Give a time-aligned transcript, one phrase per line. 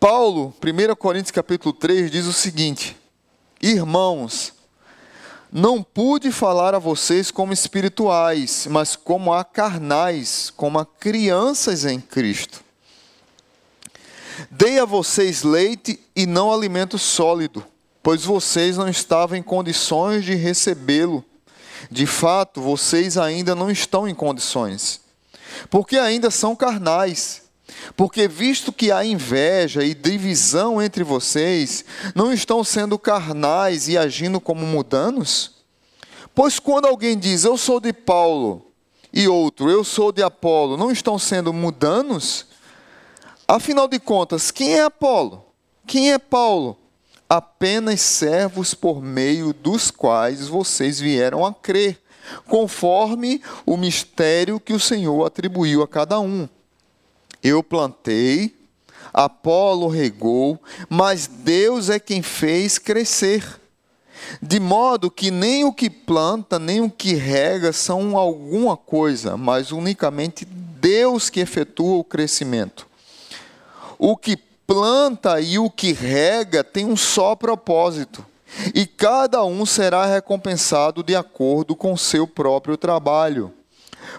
[0.00, 2.96] Paulo, 1 Coríntios capítulo 3, diz o seguinte:
[3.60, 4.52] Irmãos,
[5.50, 12.00] não pude falar a vocês como espirituais, mas como a carnais, como a crianças em
[12.00, 12.62] Cristo.
[14.52, 17.66] Dei a vocês leite e não alimento sólido,
[18.00, 21.24] pois vocês não estavam em condições de recebê-lo.
[21.90, 25.00] De fato, vocês ainda não estão em condições,
[25.68, 27.47] porque ainda são carnais.
[27.96, 34.40] Porque, visto que há inveja e divisão entre vocês, não estão sendo carnais e agindo
[34.40, 35.58] como mudanos?
[36.34, 38.68] Pois quando alguém diz, eu sou de Paulo,
[39.12, 42.46] e outro, eu sou de Apolo, não estão sendo mudanos?
[43.46, 45.44] Afinal de contas, quem é Apolo?
[45.86, 46.76] Quem é Paulo?
[47.28, 52.00] Apenas servos por meio dos quais vocês vieram a crer,
[52.46, 56.48] conforme o mistério que o Senhor atribuiu a cada um.
[57.42, 58.54] Eu plantei,
[59.12, 63.60] Apolo regou, mas Deus é quem fez crescer.
[64.42, 69.72] De modo que nem o que planta, nem o que rega são alguma coisa, mas
[69.72, 72.86] unicamente Deus que efetua o crescimento.
[73.98, 78.24] O que planta e o que rega tem um só propósito,
[78.74, 83.52] e cada um será recompensado de acordo com seu próprio trabalho.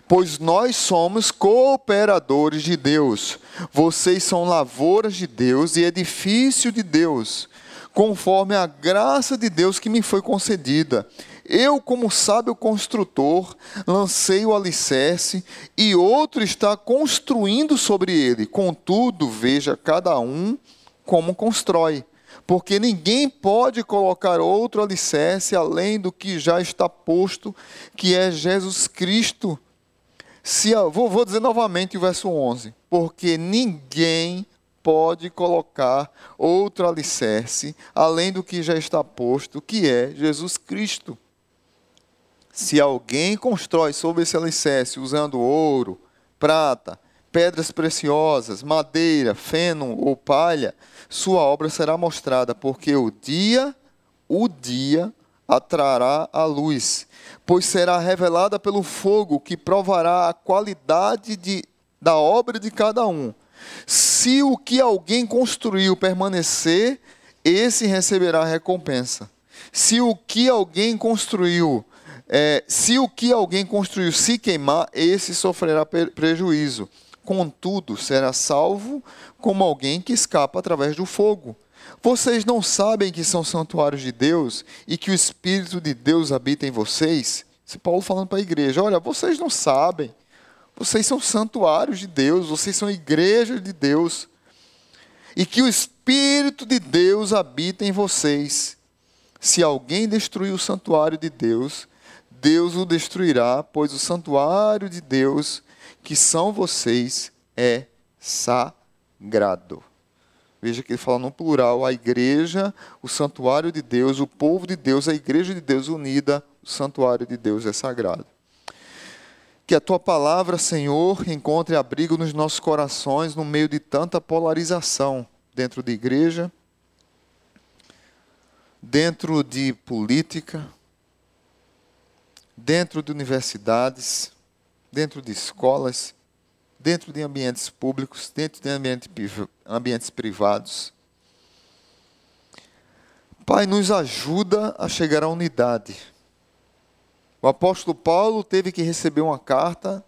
[0.07, 3.39] Pois nós somos cooperadores de Deus,
[3.71, 7.47] vocês são lavouras de Deus e edifício de Deus,
[7.93, 11.07] conforme a graça de Deus que me foi concedida.
[11.45, 13.55] Eu, como sábio construtor,
[13.87, 15.43] lancei o alicerce
[15.75, 18.45] e outro está construindo sobre ele.
[18.45, 20.55] Contudo, veja cada um
[21.03, 22.05] como constrói.
[22.45, 27.55] Porque ninguém pode colocar outro alicerce além do que já está posto,
[27.95, 29.59] que é Jesus Cristo.
[30.51, 32.73] Se, vou, vou dizer novamente o verso 11.
[32.89, 34.43] Porque ninguém
[34.81, 41.15] pode colocar outro alicerce além do que já está posto, que é Jesus Cristo.
[42.51, 46.01] Se alguém constrói sobre esse alicerce usando ouro,
[46.39, 46.99] prata,
[47.31, 50.73] pedras preciosas, madeira, feno ou palha,
[51.07, 53.75] sua obra será mostrada, porque o dia,
[54.27, 55.13] o dia
[55.49, 57.07] atrará a luz,
[57.45, 61.63] pois será revelada pelo fogo que provará a qualidade de,
[61.99, 63.33] da obra de cada um.
[63.85, 67.01] Se o que alguém construiu permanecer,
[67.43, 69.29] esse receberá recompensa.
[69.73, 71.83] Se o que alguém construiu
[72.31, 76.87] é, se o que alguém construiu se queimar, esse sofrerá prejuízo.
[77.25, 79.03] Contudo, será salvo
[79.39, 81.55] como alguém que escapa através do fogo.
[82.01, 86.65] Vocês não sabem que são santuários de Deus e que o Espírito de Deus habita
[86.65, 87.45] em vocês?
[87.67, 90.13] Esse Paulo falando para a igreja: olha, vocês não sabem.
[90.75, 94.29] Vocês são santuários de Deus, vocês são igreja de Deus.
[95.35, 98.77] E que o Espírito de Deus habita em vocês.
[99.41, 101.87] Se alguém destruir o santuário de Deus,
[102.31, 105.61] Deus o destruirá, pois o santuário de Deus,
[106.01, 107.85] que são vocês, é
[108.17, 109.83] sagrado.
[110.61, 114.75] Veja que ele fala no plural: a igreja, o santuário de Deus, o povo de
[114.75, 118.25] Deus, a igreja de Deus unida, o santuário de Deus é sagrado.
[119.65, 125.25] Que a tua palavra, Senhor, encontre abrigo nos nossos corações no meio de tanta polarização
[125.53, 126.51] dentro de igreja,
[128.81, 130.67] dentro de política,
[132.57, 134.31] dentro de universidades,
[134.91, 136.15] dentro de escolas,
[136.89, 138.69] dentro de ambientes públicos, dentro de
[139.63, 140.91] ambientes privados.
[143.45, 145.95] Pai, nos ajuda a chegar à unidade.
[147.39, 150.03] O apóstolo Paulo teve que receber uma carta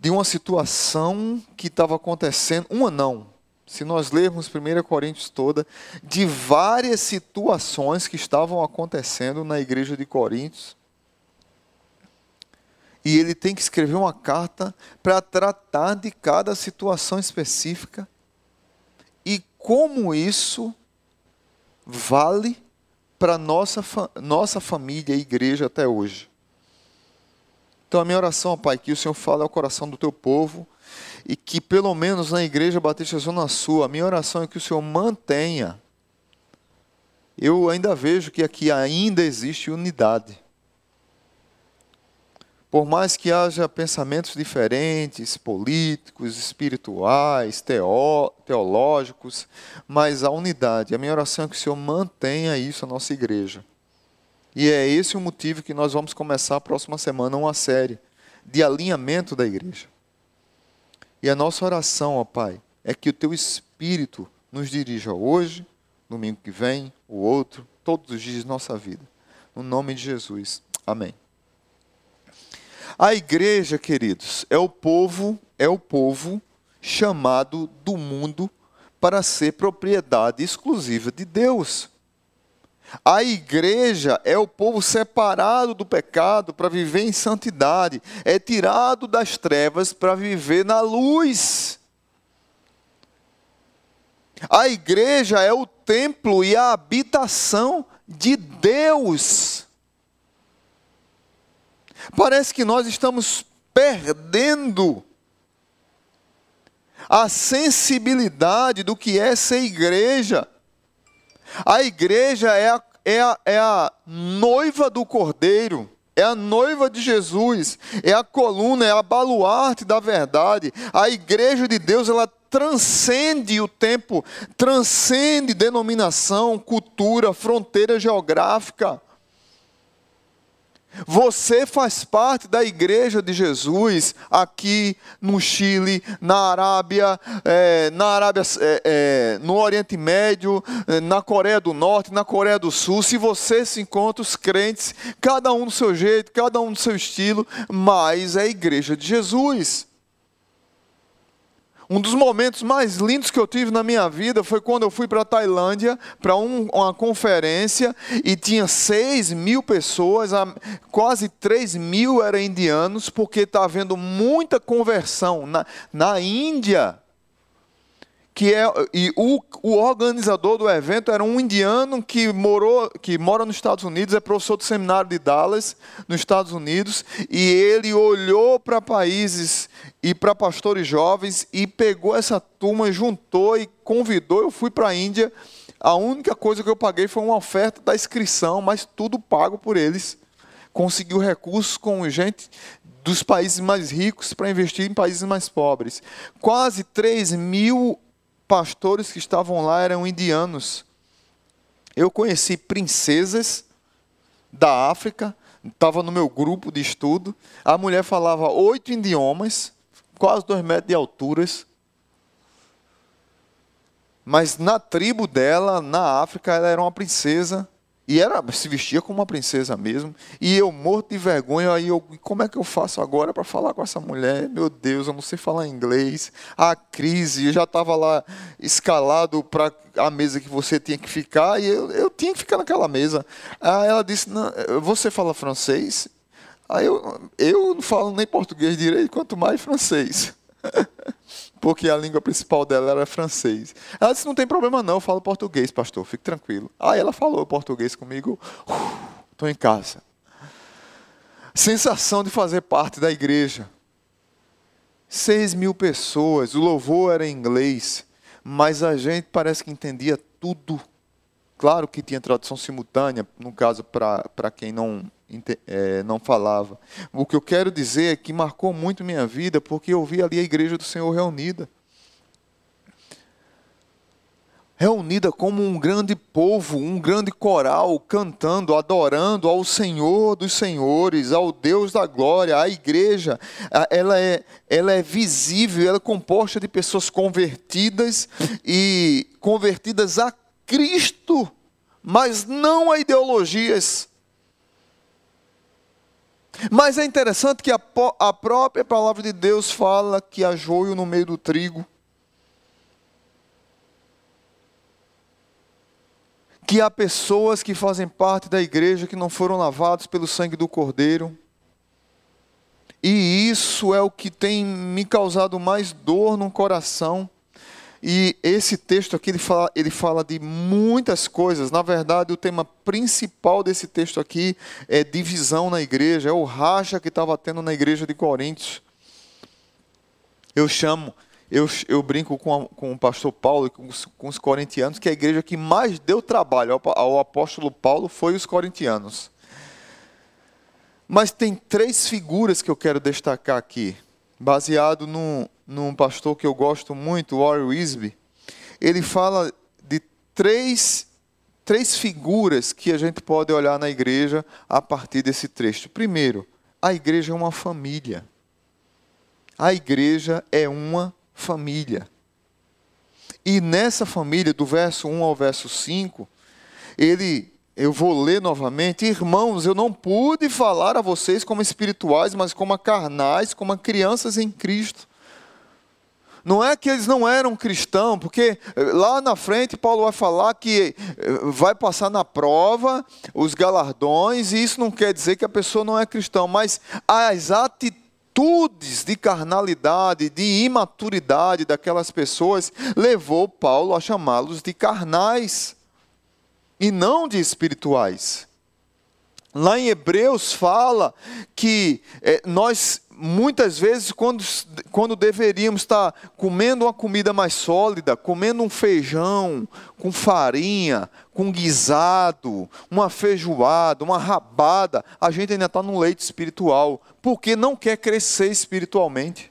[0.00, 3.26] de uma situação que estava acontecendo, uma não,
[3.66, 5.66] se nós lermos 1 Coríntios toda,
[6.02, 10.74] de várias situações que estavam acontecendo na igreja de Coríntios
[13.06, 18.08] e ele tem que escrever uma carta para tratar de cada situação específica
[19.24, 20.74] e como isso
[21.86, 22.60] vale
[23.16, 23.80] para nossa
[24.20, 26.28] nossa família e igreja até hoje.
[27.86, 30.66] Então a minha oração, Pai, que o Senhor fale ao coração do teu povo
[31.24, 34.60] e que pelo menos na igreja Batista Zona Sul, a minha oração é que o
[34.60, 35.80] Senhor mantenha.
[37.38, 40.44] Eu ainda vejo que aqui ainda existe unidade.
[42.70, 49.46] Por mais que haja pensamentos diferentes, políticos, espirituais, teó, teológicos,
[49.86, 50.94] mas a unidade.
[50.94, 53.64] A minha oração é que o Senhor mantenha isso na nossa igreja.
[54.54, 57.98] E é esse o motivo que nós vamos começar a próxima semana uma série
[58.44, 59.86] de alinhamento da igreja.
[61.22, 65.66] E a nossa oração, ó Pai, é que o Teu Espírito nos dirija hoje,
[66.08, 69.02] domingo que vem, o outro, todos os dias de nossa vida.
[69.54, 70.62] No nome de Jesus.
[70.86, 71.14] Amém.
[72.98, 76.40] A igreja, queridos, é o povo, é o povo
[76.80, 78.50] chamado do mundo
[78.98, 81.90] para ser propriedade exclusiva de Deus.
[83.04, 89.36] A igreja é o povo separado do pecado para viver em santidade, é tirado das
[89.36, 91.78] trevas para viver na luz.
[94.48, 99.65] A igreja é o templo e a habitação de Deus.
[102.14, 105.02] Parece que nós estamos perdendo
[107.08, 110.46] a sensibilidade do que é ser igreja.
[111.64, 117.02] A igreja é a, é a, é a noiva do cordeiro é a noiva de
[117.02, 120.72] Jesus, é a coluna, é a baluarte da verdade.
[120.90, 124.24] A igreja de Deus, ela transcende o tempo,
[124.56, 128.98] transcende denominação, cultura, fronteira geográfica.
[131.06, 138.42] Você faz parte da igreja de Jesus aqui no Chile, na Arábia, é, na Arábia,
[138.60, 143.02] é, é, no Oriente Médio, é, na Coreia do Norte, na Coreia do Sul.
[143.02, 146.94] Se você se encontra os crentes, cada um do seu jeito, cada um do seu
[146.94, 149.86] estilo, mas é a igreja de Jesus.
[151.88, 155.06] Um dos momentos mais lindos que eu tive na minha vida foi quando eu fui
[155.06, 157.94] para a Tailândia para um, uma conferência
[158.24, 160.32] e tinha 6 mil pessoas,
[160.90, 165.46] quase 3 mil eram indianos, porque está havendo muita conversão.
[165.46, 166.98] Na, na Índia,
[168.36, 173.46] que é e o, o organizador do evento era um indiano que morou que mora
[173.46, 175.74] nos Estados Unidos é professor do seminário de Dallas
[176.06, 179.70] nos Estados Unidos e ele olhou para países
[180.02, 184.42] e para pastores jovens e pegou essa turma juntou e convidou.
[184.42, 185.32] Eu fui para a Índia.
[185.80, 189.78] A única coisa que eu paguei foi uma oferta da inscrição mas tudo pago por
[189.78, 190.18] eles.
[190.74, 192.50] Conseguiu recursos com gente
[193.02, 196.02] dos países mais ricos para investir em países mais pobres.
[196.38, 197.98] Quase 3 mil
[198.46, 200.84] pastores que estavam lá eram indianos.
[201.94, 203.64] Eu conheci princesas
[204.52, 207.34] da África, estava no meu grupo de estudo.
[207.64, 209.72] A mulher falava oito idiomas,
[210.18, 211.66] quase dois metros de alturas.
[214.24, 217.68] Mas na tribo dela, na África, ela era uma princesa
[218.08, 220.14] e era, se vestia como uma princesa mesmo.
[220.40, 223.74] E eu morto de vergonha, aí eu, como é que eu faço agora para falar
[223.74, 224.48] com essa mulher?
[224.48, 226.30] Meu Deus, eu não sei falar inglês.
[226.56, 228.24] A crise, eu já estava lá
[228.60, 232.58] escalado para a mesa que você tinha que ficar, e eu, eu tinha que ficar
[232.58, 233.26] naquela mesa.
[233.60, 234.28] Aí ela disse,
[234.80, 236.06] você fala francês?
[236.68, 240.32] Aí eu, eu não falo nem português direito, quanto mais francês.
[241.66, 243.74] porque a língua principal dela era francês.
[243.98, 246.70] Ela disse: Não tem problema, não, eu falo português, pastor, fique tranquilo.
[246.78, 248.38] Aí ela falou português comigo,
[249.32, 250.00] estou em casa.
[251.52, 253.68] Sensação de fazer parte da igreja.
[255.08, 258.06] Seis mil pessoas, o louvor era em inglês,
[258.44, 260.80] mas a gente parece que entendia tudo.
[261.58, 265.10] Claro que tinha tradução simultânea, no caso, para quem não
[265.66, 266.78] é, não falava.
[267.12, 270.38] O que eu quero dizer é que marcou muito minha vida porque eu vi ali
[270.38, 271.68] a igreja do Senhor reunida.
[274.78, 281.50] Reunida como um grande povo, um grande coral, cantando, adorando ao Senhor dos Senhores, ao
[281.50, 282.60] Deus da glória.
[282.60, 283.40] A igreja,
[283.90, 288.28] ela é, ela é visível, ela é composta de pessoas convertidas
[288.62, 290.30] e convertidas a
[290.66, 291.50] Cristo,
[292.02, 294.10] mas não a ideologias
[296.70, 297.80] mas é interessante que a,
[298.18, 301.84] a própria palavra de Deus fala que há joio no meio do trigo.
[306.66, 310.66] Que há pessoas que fazem parte da igreja que não foram lavados pelo sangue do
[310.66, 311.36] Cordeiro.
[313.02, 317.30] E isso é o que tem me causado mais dor no coração
[318.02, 321.70] e esse texto aqui ele fala, ele fala de muitas coisas.
[321.70, 324.56] Na verdade, o tema principal desse texto aqui
[324.88, 328.82] é divisão na igreja, é o racha que estava tendo na igreja de Coríntios.
[330.54, 331.12] Eu chamo,
[331.50, 334.98] eu, eu brinco com, a, com o pastor Paulo e com os, com os corintianos
[334.98, 339.30] que a igreja que mais deu trabalho ao, ao apóstolo Paulo foi os corintianos.
[341.08, 343.96] Mas tem três figuras que eu quero destacar aqui,
[344.40, 348.16] baseado no, num pastor que eu gosto muito, Warren Wisby,
[348.80, 350.00] ele fala de
[350.34, 351.08] três,
[351.64, 355.88] três figuras que a gente pode olhar na igreja a partir desse trecho.
[355.88, 356.46] Primeiro,
[356.80, 358.24] a igreja é uma família.
[359.58, 362.08] A igreja é uma família.
[363.44, 366.28] E nessa família, do verso 1 ao verso 5,
[366.98, 372.52] ele, eu vou ler novamente, irmãos, eu não pude falar a vocês como espirituais, mas
[372.52, 375.08] como carnais, como crianças em Cristo.
[376.46, 380.54] Não é que eles não eram cristãos, porque eh, lá na frente Paulo vai falar
[380.54, 385.48] que eh, vai passar na prova os galardões, e isso não quer dizer que a
[385.48, 393.92] pessoa não é cristã, mas as atitudes de carnalidade, de imaturidade daquelas pessoas, levou Paulo
[393.92, 395.74] a chamá-los de carnais
[396.78, 398.46] e não de espirituais.
[399.52, 401.12] Lá em Hebreus fala
[401.56, 404.44] que é, nós muitas vezes, quando,
[404.90, 409.66] quando deveríamos estar comendo uma comida mais sólida, comendo um feijão
[409.98, 417.00] com farinha, com guisado, uma feijoada, uma rabada, a gente ainda está no leite espiritual,
[417.22, 419.50] porque não quer crescer espiritualmente.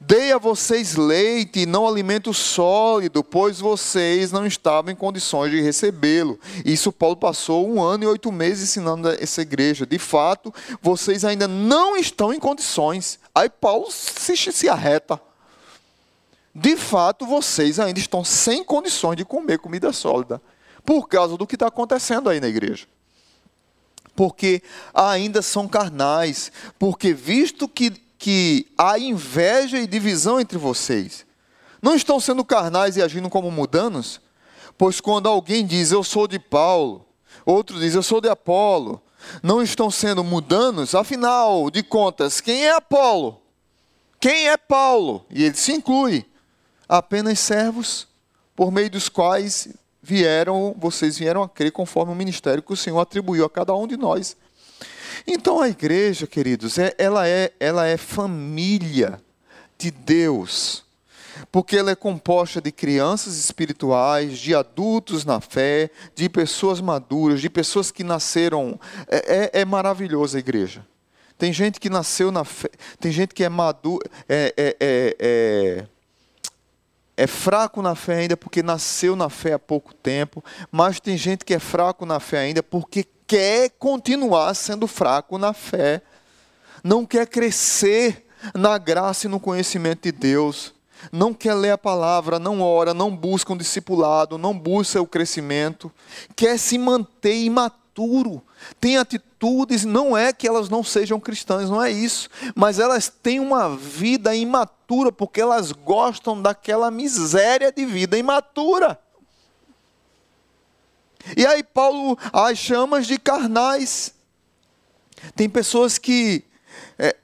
[0.00, 5.60] Dei a vocês leite e não alimento sólido, pois vocês não estavam em condições de
[5.60, 6.40] recebê-lo.
[6.64, 9.86] Isso Paulo passou um ano e oito meses ensinando essa igreja.
[9.86, 10.52] De fato,
[10.82, 13.20] vocês ainda não estão em condições.
[13.32, 15.20] Aí Paulo se, se arreta.
[16.52, 20.42] De fato, vocês ainda estão sem condições de comer comida sólida,
[20.84, 22.86] por causa do que está acontecendo aí na igreja
[24.16, 24.62] porque
[24.94, 31.26] ainda são carnais, porque visto que que há inveja e divisão entre vocês.
[31.80, 34.20] Não estão sendo carnais e agindo como mudanos?
[34.78, 37.06] Pois quando alguém diz eu sou de Paulo,
[37.44, 39.00] outro diz eu sou de Apolo,
[39.42, 40.94] não estão sendo mudanos?
[40.94, 43.40] Afinal de contas, quem é Apolo?
[44.20, 45.24] Quem é Paulo?
[45.30, 46.24] E ele se inclui.
[46.88, 48.06] Apenas servos
[48.54, 49.68] por meio dos quais
[50.02, 53.86] vieram, vocês vieram a crer conforme o ministério que o Senhor atribuiu a cada um
[53.86, 54.36] de nós.
[55.26, 59.20] Então a igreja, queridos, é, ela, é, ela é família
[59.78, 60.84] de Deus,
[61.52, 67.50] porque ela é composta de crianças espirituais, de adultos na fé, de pessoas maduras, de
[67.50, 68.80] pessoas que nasceram.
[69.08, 70.84] É, é, é maravilhosa a igreja.
[71.38, 75.86] Tem gente que nasceu na fé, tem gente que é madura, é, é, é, é,
[77.14, 80.42] é fraco na fé ainda porque nasceu na fé há pouco tempo,
[80.72, 85.52] mas tem gente que é fraco na fé ainda porque quer continuar sendo fraco na
[85.52, 86.02] fé,
[86.82, 90.72] não quer crescer na graça e no conhecimento de Deus,
[91.10, 95.92] não quer ler a palavra, não ora, não busca um discipulado, não busca o crescimento,
[96.34, 98.42] quer se manter imaturo,
[98.80, 103.40] tem atitudes, não é que elas não sejam cristãs, não é isso, mas elas têm
[103.40, 108.98] uma vida imatura porque elas gostam daquela miséria de vida imatura.
[111.36, 114.14] E aí Paulo as chamas de carnais.
[115.34, 116.44] Tem pessoas que
[116.98, 117.16] é,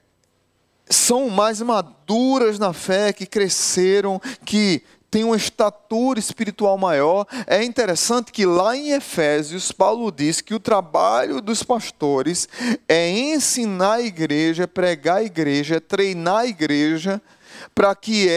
[0.89, 4.83] são mais maduras na fé, que cresceram, que
[5.13, 7.27] têm uma estatura espiritual maior.
[7.45, 12.49] É interessante que lá em Efésios, Paulo diz que o trabalho dos pastores
[12.89, 17.21] é ensinar a igreja, pregar a igreja, treinar a igreja
[17.73, 18.27] para que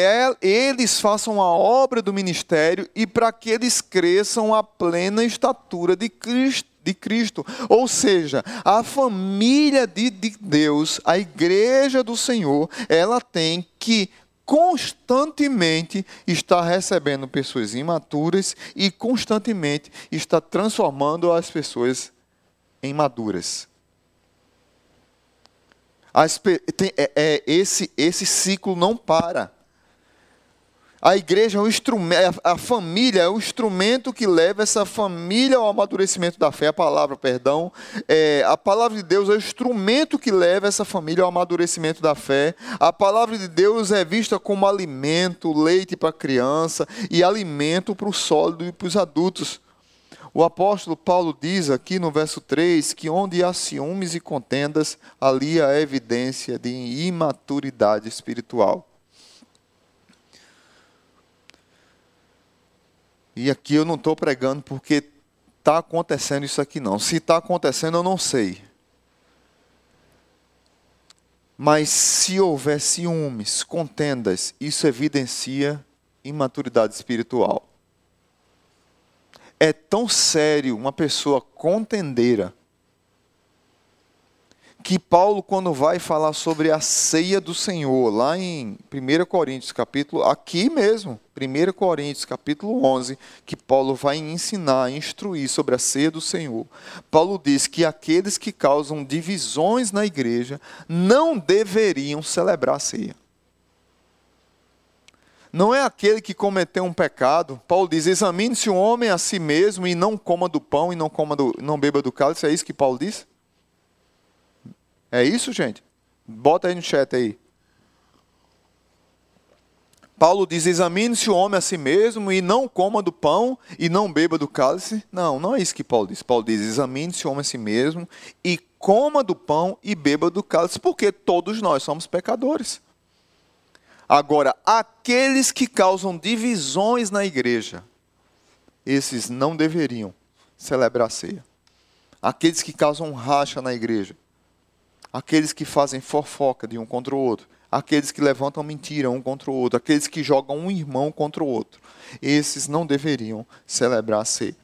[0.40, 6.08] eles façam a obra do ministério e para que eles cresçam a plena estatura de
[6.08, 6.68] Cristo.
[6.86, 7.44] De Cristo.
[7.68, 14.08] Ou seja, a família de, de Deus, a igreja do Senhor, ela tem que
[14.44, 22.12] constantemente estar recebendo pessoas imaturas e constantemente está transformando as pessoas
[22.80, 23.68] em maduras.
[26.76, 29.52] Tem, é, é, esse, esse ciclo não para.
[31.00, 35.68] A igreja é um instrumento, a família é o instrumento que leva essa família ao
[35.68, 36.68] amadurecimento da fé.
[36.68, 37.70] A palavra, perdão,
[38.08, 42.14] é, a palavra de Deus é o instrumento que leva essa família ao amadurecimento da
[42.14, 42.54] fé.
[42.80, 48.08] A palavra de Deus é vista como alimento, leite para a criança e alimento para
[48.08, 49.60] o sólido e para os adultos.
[50.36, 55.62] O apóstolo Paulo diz aqui no verso 3 que onde há ciúmes e contendas, ali
[55.62, 58.86] há evidência de imaturidade espiritual.
[63.34, 65.08] E aqui eu não estou pregando porque
[65.58, 66.98] está acontecendo isso aqui, não.
[66.98, 68.62] Se está acontecendo, eu não sei.
[71.56, 75.82] Mas se houver ciúmes, contendas, isso evidencia
[76.22, 77.66] imaturidade espiritual
[79.58, 82.52] é tão sério uma pessoa contendeira
[84.86, 90.22] que Paulo, quando vai falar sobre a ceia do Senhor, lá em 1 Coríntios, capítulo,
[90.22, 96.20] aqui mesmo, 1 Coríntios, capítulo 11, que Paulo vai ensinar, instruir sobre a ceia do
[96.20, 96.64] Senhor.
[97.10, 103.16] Paulo diz que aqueles que causam divisões na igreja não deveriam celebrar a ceia.
[105.56, 107.58] Não é aquele que cometeu um pecado.
[107.66, 111.08] Paulo diz: examine-se o homem a si mesmo e não coma do pão e não,
[111.08, 112.44] coma do, não beba do cálice.
[112.44, 113.26] É isso que Paulo diz?
[115.10, 115.82] É isso, gente?
[116.26, 117.38] Bota aí no chat aí.
[120.18, 124.12] Paulo diz: examine-se o homem a si mesmo e não coma do pão e não
[124.12, 125.02] beba do cálice.
[125.10, 126.22] Não, não é isso que Paulo diz.
[126.22, 128.06] Paulo diz: examine-se o homem a si mesmo
[128.44, 132.84] e coma do pão e beba do cálice, porque todos nós somos pecadores.
[134.08, 137.82] Agora, aqueles que causam divisões na igreja,
[138.84, 140.14] esses não deveriam
[140.56, 141.44] celebrar a ceia.
[142.22, 144.16] Aqueles que causam racha na igreja,
[145.12, 149.50] aqueles que fazem fofoca de um contra o outro, aqueles que levantam mentira um contra
[149.50, 151.80] o outro, aqueles que jogam um irmão contra o outro,
[152.22, 154.56] esses não deveriam celebrar a ceia.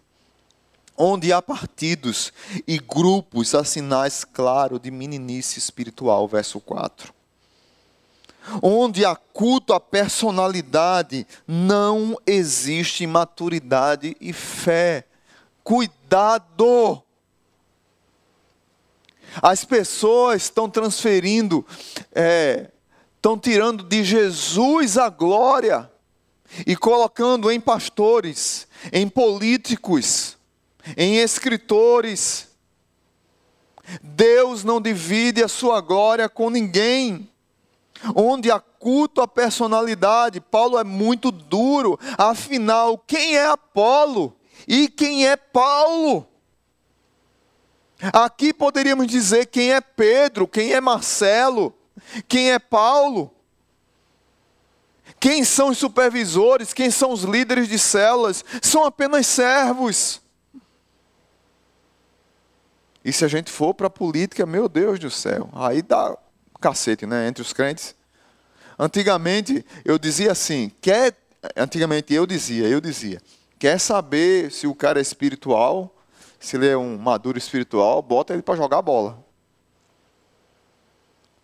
[0.96, 2.32] Onde há partidos
[2.66, 7.21] e grupos, há sinais claros de meninice espiritual, verso 4
[8.62, 15.06] onde há culto à personalidade, não existe maturidade e fé.
[15.62, 17.02] Cuidado!
[19.40, 21.66] As pessoas estão transferindo,
[22.14, 22.70] é,
[23.16, 25.90] estão tirando de Jesus a glória
[26.66, 30.36] e colocando em pastores, em políticos,
[30.96, 32.48] em escritores.
[34.02, 37.31] Deus não divide a sua glória com ninguém
[38.14, 40.40] onde há culto à personalidade.
[40.40, 41.98] Paulo é muito duro.
[42.18, 46.26] Afinal, quem é Apolo e quem é Paulo?
[48.12, 51.72] Aqui poderíamos dizer quem é Pedro, quem é Marcelo,
[52.26, 53.32] quem é Paulo.
[55.20, 58.44] Quem são os supervisores, quem são os líderes de células?
[58.60, 60.20] São apenas servos.
[63.04, 66.16] E se a gente for para a política, meu Deus do céu, aí dá
[66.62, 67.28] cacete, né?
[67.28, 67.94] Entre os crentes.
[68.78, 71.14] Antigamente eu dizia assim, quer.
[71.56, 73.20] Antigamente eu dizia, eu dizia,
[73.58, 75.92] quer saber se o cara é espiritual,
[76.38, 79.24] se ele é um maduro espiritual, bota ele para jogar bola.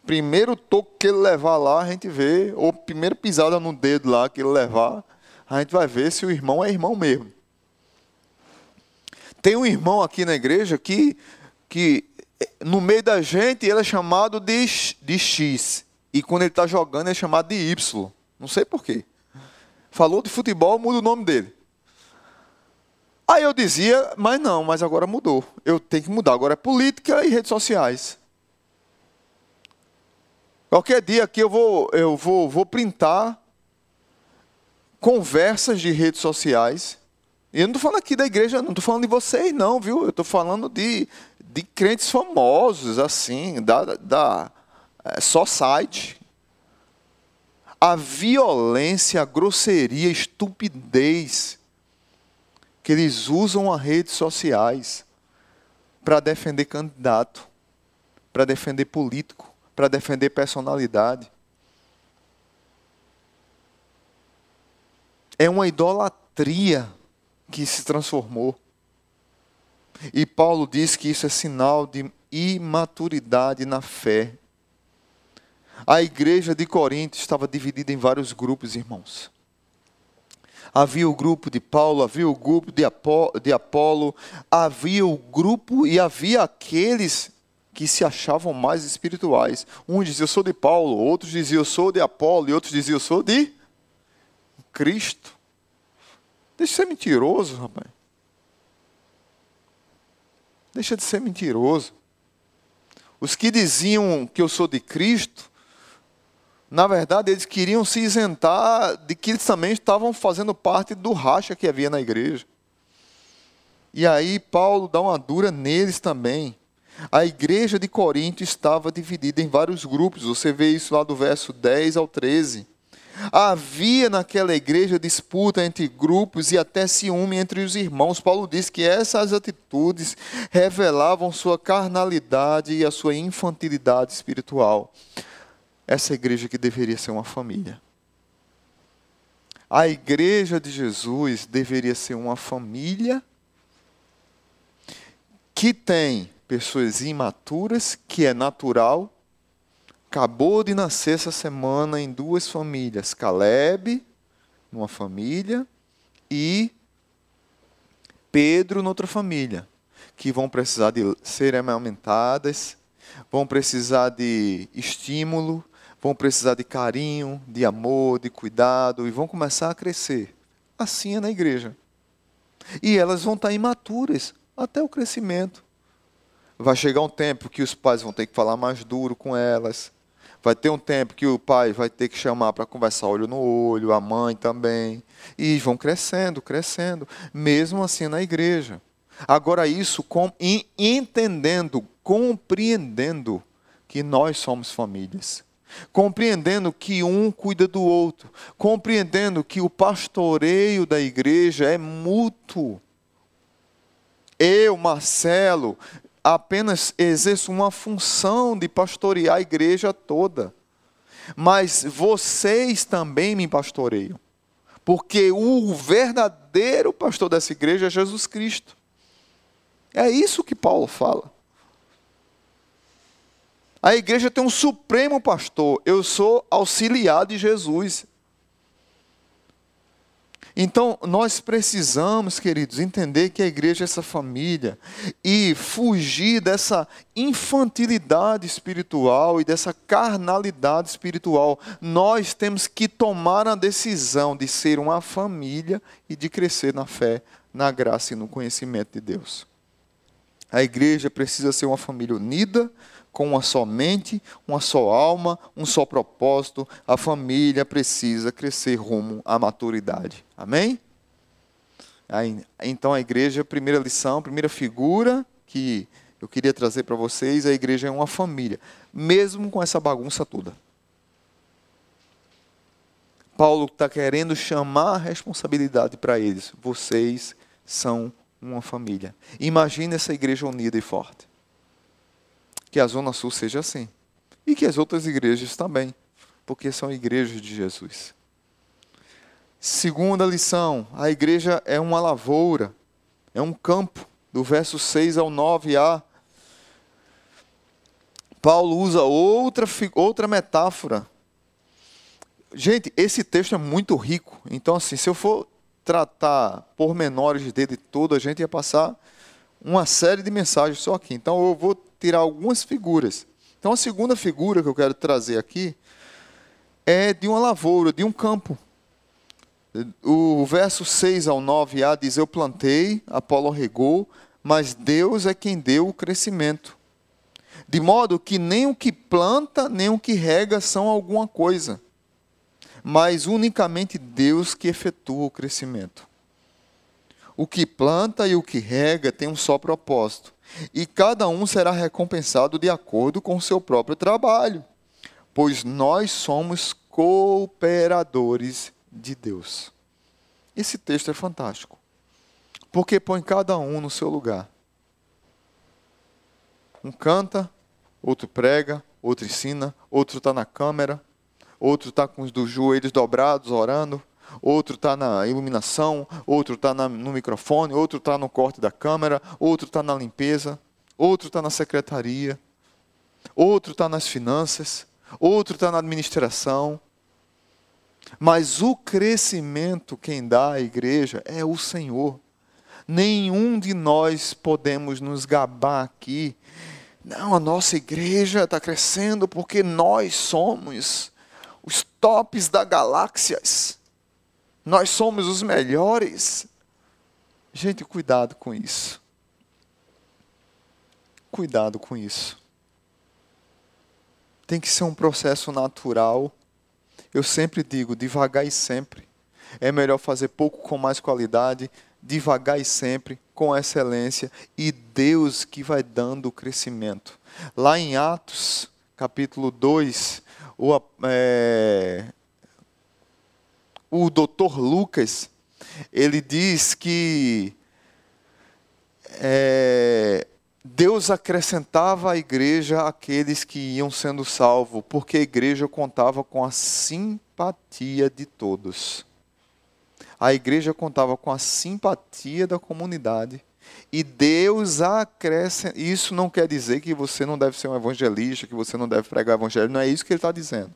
[0.07, 4.29] Primeiro toque que ele levar lá, a gente vê, ou primeiro pisada no dedo lá
[4.29, 5.05] que ele levar,
[5.49, 7.33] a gente vai ver se o irmão é irmão mesmo.
[9.43, 11.17] Tem um irmão aqui na igreja que,
[11.69, 12.08] que
[12.65, 15.85] no meio da gente, ele é chamado de, de X.
[16.13, 18.11] E quando ele está jogando, é chamado de Y.
[18.39, 19.05] Não sei porquê.
[19.91, 21.55] Falou de futebol, muda o nome dele.
[23.27, 25.45] Aí eu dizia, mas não, mas agora mudou.
[25.65, 26.33] Eu tenho que mudar.
[26.33, 28.19] Agora é política e redes sociais.
[30.71, 33.39] Qualquer dia aqui eu vou, eu vou, vou printar
[35.01, 36.99] conversas de redes sociais.
[37.53, 40.03] E eu não estou falando aqui da igreja, não estou falando de vocês, não, viu?
[40.03, 41.09] Eu estou falando de
[41.51, 44.53] de crentes famosos, assim, da, da
[45.21, 46.19] é.
[47.81, 51.59] A violência, a grosseria, a estupidez
[52.83, 55.05] que eles usam as redes sociais
[56.05, 57.47] para defender candidato,
[58.33, 61.31] para defender político, para defender personalidade.
[65.39, 66.89] É uma idolatria
[67.51, 68.59] que se transformou.
[70.13, 74.35] E Paulo diz que isso é sinal de imaturidade na fé.
[75.87, 79.31] A igreja de Corinto estava dividida em vários grupos, irmãos.
[80.75, 82.83] Havia o grupo de Paulo, havia o grupo de,
[83.43, 84.15] de Apolo,
[84.51, 87.31] havia o grupo e havia aqueles
[87.73, 89.67] que se achavam mais espirituais.
[89.89, 92.97] Um dizia eu sou de Paulo, outros diziam eu sou de Apolo, e outros diziam
[92.97, 93.53] eu sou de
[94.73, 95.33] Cristo.
[96.57, 97.98] Deixa de ser mentiroso, rapaz.
[100.75, 101.93] Deixa de ser mentiroso.
[103.21, 105.51] Os que diziam que eu sou de Cristo,
[106.71, 111.57] na verdade, eles queriam se isentar de que eles também estavam fazendo parte do racha
[111.57, 112.45] que havia na igreja.
[113.93, 116.55] E aí Paulo dá uma dura neles também.
[117.11, 120.25] A igreja de Corinto estava dividida em vários grupos.
[120.25, 122.67] Você vê isso lá do verso 10 ao 13.
[123.33, 128.21] Havia naquela igreja disputa entre grupos e até ciúme entre os irmãos.
[128.21, 130.17] Paulo diz que essas atitudes
[130.51, 134.93] revelavam sua carnalidade e a sua infantilidade espiritual.
[135.87, 137.81] Essa igreja que deveria ser uma família.
[139.71, 143.23] A igreja de Jesus deveria ser uma família
[145.55, 149.13] que tem pessoas imaturas, que é natural,
[150.11, 154.05] acabou de nascer essa semana em duas famílias: Caleb,
[154.73, 155.67] numa família,
[156.31, 156.71] e
[158.33, 159.69] Pedro, noutra família,
[160.17, 162.77] que vão precisar de serem amamentadas,
[163.31, 165.65] vão precisar de estímulo,
[166.01, 170.35] vão precisar de carinho, de amor, de cuidado e vão começar a crescer.
[170.79, 171.77] Assim é na igreja.
[172.83, 175.65] E elas vão estar imaturas até o crescimento.
[176.59, 179.93] Vai chegar um tempo que os pais vão ter que falar mais duro com elas.
[180.43, 183.39] Vai ter um tempo que o pai vai ter que chamar para conversar olho no
[183.39, 185.03] olho, a mãe também.
[185.37, 188.81] E vão crescendo, crescendo, mesmo assim na igreja.
[189.27, 190.33] Agora, isso com,
[190.79, 193.43] entendendo, compreendendo
[193.89, 195.45] que nós somos famílias
[195.93, 202.81] compreendendo que um cuida do outro, compreendendo que o pastoreio da igreja é mútuo.
[204.39, 205.77] Eu, Marcelo,
[206.35, 210.55] apenas exerço uma função de pastorear a igreja toda,
[211.35, 214.19] mas vocês também me pastoreiam,
[214.85, 218.77] porque o verdadeiro pastor dessa igreja é Jesus Cristo.
[219.95, 221.33] É isso que Paulo fala.
[223.83, 225.81] A igreja tem um supremo pastor.
[225.87, 228.05] Eu sou auxiliar de Jesus.
[230.61, 234.77] Então, nós precisamos, queridos, entender que a igreja é essa família
[235.23, 241.61] e fugir dessa infantilidade espiritual e dessa carnalidade espiritual.
[241.81, 247.23] Nós temos que tomar a decisão de ser uma família e de crescer na fé,
[247.55, 249.47] na graça e no conhecimento de Deus.
[250.51, 252.69] A igreja precisa ser uma família unida,
[253.19, 259.21] com uma só mente, uma só alma, um só propósito, a família precisa crescer rumo
[259.25, 260.25] à maturidade.
[260.37, 260.79] Amém?
[262.09, 265.89] Aí, então a igreja, primeira lição, primeira figura que
[266.23, 268.61] eu queria trazer para vocês, a igreja é uma família,
[268.95, 270.55] mesmo com essa bagunça toda.
[273.37, 276.53] Paulo está querendo chamar a responsabilidade para eles.
[276.63, 277.35] Vocês
[277.67, 279.13] são uma família.
[279.41, 281.27] Imagine essa igreja unida e forte
[282.71, 283.89] que a Zona Sul seja assim.
[284.47, 285.95] E que as outras igrejas também,
[286.47, 288.15] porque são igrejas de Jesus.
[289.61, 292.75] Segunda lição: a igreja é uma lavoura,
[293.35, 294.07] é um campo.
[294.31, 296.03] Do verso 6 ao 9a,
[298.43, 301.07] Paulo usa outra, outra metáfora.
[302.55, 304.41] Gente, esse texto é muito rico.
[304.51, 305.47] Então, assim, se eu for
[305.85, 308.95] tratar pormenores dele todo, a gente ia passar
[309.61, 311.15] uma série de mensagens só aqui.
[311.15, 313.27] Então, eu vou tirar algumas figuras.
[313.59, 315.75] Então, a segunda figura que eu quero trazer aqui
[316.87, 318.57] é de uma lavoura, de um campo.
[320.03, 324.09] O verso 6 ao 9a diz: Eu plantei, Apolo regou,
[324.43, 326.77] mas Deus é quem deu o crescimento.
[327.69, 331.81] De modo que nem o que planta, nem o que rega são alguma coisa,
[332.83, 336.09] mas unicamente Deus que efetua o crescimento.
[337.37, 340.33] O que planta e o que rega tem um só propósito,
[340.73, 344.65] e cada um será recompensado de acordo com o seu próprio trabalho,
[345.35, 349.73] pois nós somos cooperadores de Deus.
[350.57, 351.79] Esse texto é fantástico,
[352.73, 354.49] porque põe cada um no seu lugar.
[356.83, 357.51] Um canta,
[358.03, 361.01] outro prega, outro ensina, outro está na câmera,
[361.61, 364.03] outro está com os joelhos dobrados orando,
[364.43, 369.67] outro está na iluminação, outro está no microfone, outro está no corte da câmera, outro
[369.67, 370.59] está na limpeza,
[370.97, 372.39] outro está na secretaria,
[373.35, 374.87] outro está nas finanças,
[375.19, 376.81] outro está na administração.
[378.19, 382.19] Mas o crescimento quem dá à igreja é o Senhor.
[382.87, 386.35] Nenhum de nós podemos nos gabar aqui.
[387.05, 391.13] Não, a nossa igreja está crescendo porque nós somos
[391.63, 393.78] os tops da galáxias
[394.69, 396.47] nós somos os melhores.
[397.55, 399.01] Gente, cuidado com isso.
[401.31, 402.39] Cuidado com isso.
[404.47, 406.31] Tem que ser um processo natural.
[407.15, 409.09] Eu sempre digo, devagar e sempre.
[409.59, 411.71] É melhor fazer pouco com mais qualidade,
[412.03, 417.19] devagar e sempre, com excelência, e Deus que vai dando o crescimento.
[417.57, 420.23] Lá em Atos, capítulo 2,
[420.59, 422.13] o, é,
[423.91, 425.31] o doutor Lucas,
[425.93, 427.55] ele diz que
[429.21, 430.27] é,
[430.65, 436.51] Deus acrescentava à igreja aqueles que iam sendo salvos, porque a igreja contava com a
[436.51, 439.07] simpatia de todos.
[440.21, 443.43] A igreja contava com a simpatia da comunidade.
[443.93, 445.79] E Deus acrescenta.
[445.79, 449.09] Isso não quer dizer que você não deve ser um evangelista, que você não deve
[449.09, 449.69] pregar evangelho.
[449.69, 450.75] Não é isso que ele está dizendo.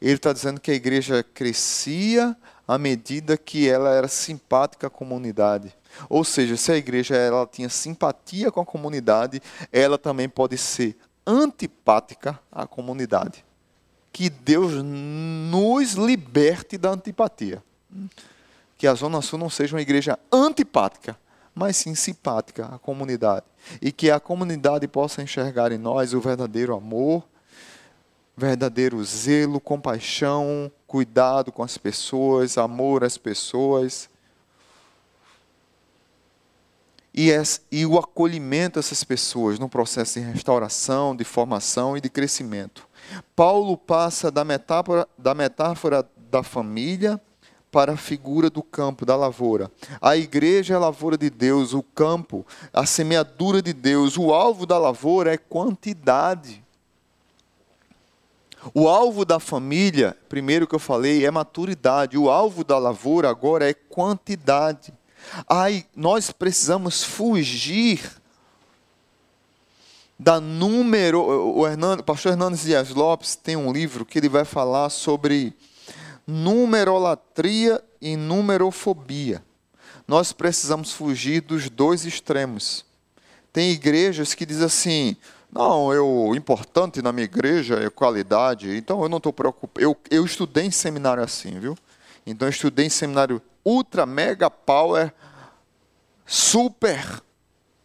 [0.00, 5.74] Ele está dizendo que a igreja crescia à medida que ela era simpática à comunidade.
[6.08, 10.96] Ou seja, se a igreja ela tinha simpatia com a comunidade, ela também pode ser
[11.26, 13.44] antipática à comunidade.
[14.14, 17.60] que Deus nos liberte da antipatia.
[18.78, 21.18] Que a Zona Sul não seja uma igreja antipática,
[21.52, 23.44] mas sim simpática à comunidade.
[23.82, 27.24] E que a comunidade possa enxergar em nós o verdadeiro amor,
[28.36, 34.08] verdadeiro zelo, compaixão, cuidado com as pessoas, amor às pessoas.
[37.14, 37.30] E,
[37.70, 42.88] e o acolhimento dessas pessoas no processo de restauração, de formação e de crescimento.
[43.36, 47.20] Paulo passa da metáfora da, metáfora da família
[47.70, 49.70] para a figura do campo, da lavoura.
[50.00, 54.16] A igreja é a lavoura de Deus, o campo, a semeadura de Deus.
[54.16, 56.63] O alvo da lavoura é quantidade.
[58.72, 62.16] O alvo da família, primeiro que eu falei, é maturidade.
[62.16, 64.92] O alvo da lavoura agora é quantidade.
[65.48, 68.00] Ai, nós precisamos fugir
[70.18, 71.20] da número.
[71.20, 75.52] O, Hernando, o pastor Hernandes Dias Lopes tem um livro que ele vai falar sobre
[76.26, 79.44] numerolatria e numerofobia.
[80.06, 82.84] Nós precisamos fugir dos dois extremos.
[83.52, 85.16] Tem igrejas que dizem assim:
[85.54, 89.80] não, eu, o importante na minha igreja é qualidade, então eu não estou preocupado.
[89.80, 91.76] Eu, eu estudei em seminário assim, viu?
[92.26, 95.14] Então eu estudei em seminário ultra, mega power,
[96.26, 97.22] super,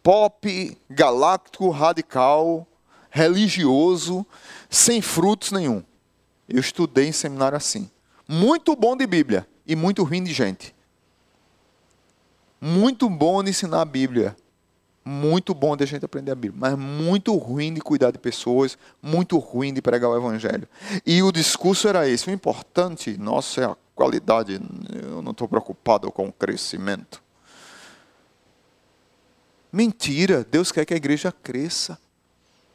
[0.02, 2.66] pop, galáctico, radical,
[3.08, 4.26] religioso,
[4.68, 5.82] sem frutos nenhum.
[6.48, 7.88] Eu estudei em seminário assim
[8.32, 10.72] muito bom de Bíblia e muito ruim de gente.
[12.60, 14.36] Muito bom de ensinar a Bíblia.
[15.04, 18.76] Muito bom de a gente aprender a Bíblia, mas muito ruim de cuidar de pessoas,
[19.02, 20.68] muito ruim de pregar o Evangelho.
[21.06, 24.60] E o discurso era esse: o importante, nossa, é a qualidade,
[25.02, 27.22] eu não estou preocupado com o crescimento.
[29.72, 31.98] Mentira, Deus quer que a igreja cresça.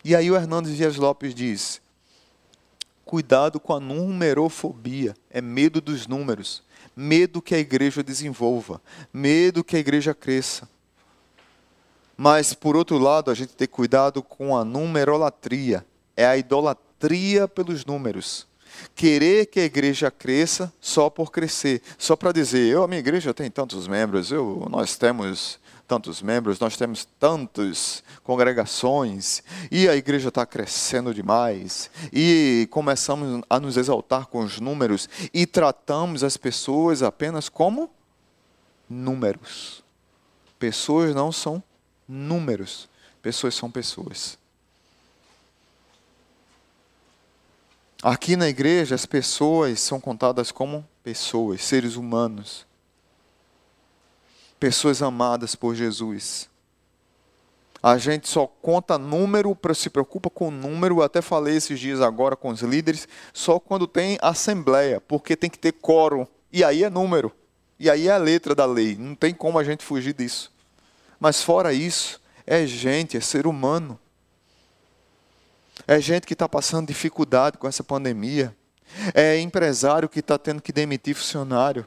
[0.04, 1.82] E aí o Hernandes Dias Lopes diz:
[3.04, 6.64] Cuidado com a numerofobia, é medo dos números,
[6.96, 8.82] medo que a igreja desenvolva,
[9.14, 10.68] medo que a igreja cresça.
[12.18, 17.86] Mas, por outro lado, a gente tem cuidado com a numerolatria, é a idolatria pelos
[17.86, 18.48] números.
[18.94, 23.34] Querer que a igreja cresça só por crescer, só para dizer, eu, a minha igreja
[23.34, 30.30] tem tantos membros, eu, nós temos tantos membros, nós temos tantas congregações, e a igreja
[30.30, 37.04] está crescendo demais, e começamos a nos exaltar com os números, e tratamos as pessoas
[37.04, 37.90] apenas como
[38.90, 39.84] números.
[40.58, 41.62] Pessoas não são
[42.08, 42.88] números,
[43.22, 44.38] pessoas são pessoas.
[48.04, 52.66] Aqui na igreja, as pessoas são contadas como pessoas, seres humanos
[54.60, 56.50] pessoas amadas por Jesus.
[57.82, 62.50] A gente só conta número, se preocupa com número, até falei esses dias agora com
[62.50, 67.32] os líderes, só quando tem assembleia, porque tem que ter quórum, e aí é número,
[67.80, 70.52] e aí é a letra da lei, não tem como a gente fugir disso.
[71.20, 74.00] Mas fora isso, é gente, é ser humano.
[75.88, 78.56] É gente que está passando dificuldade com essa pandemia.
[79.14, 81.86] É empresário que está tendo que demitir funcionário.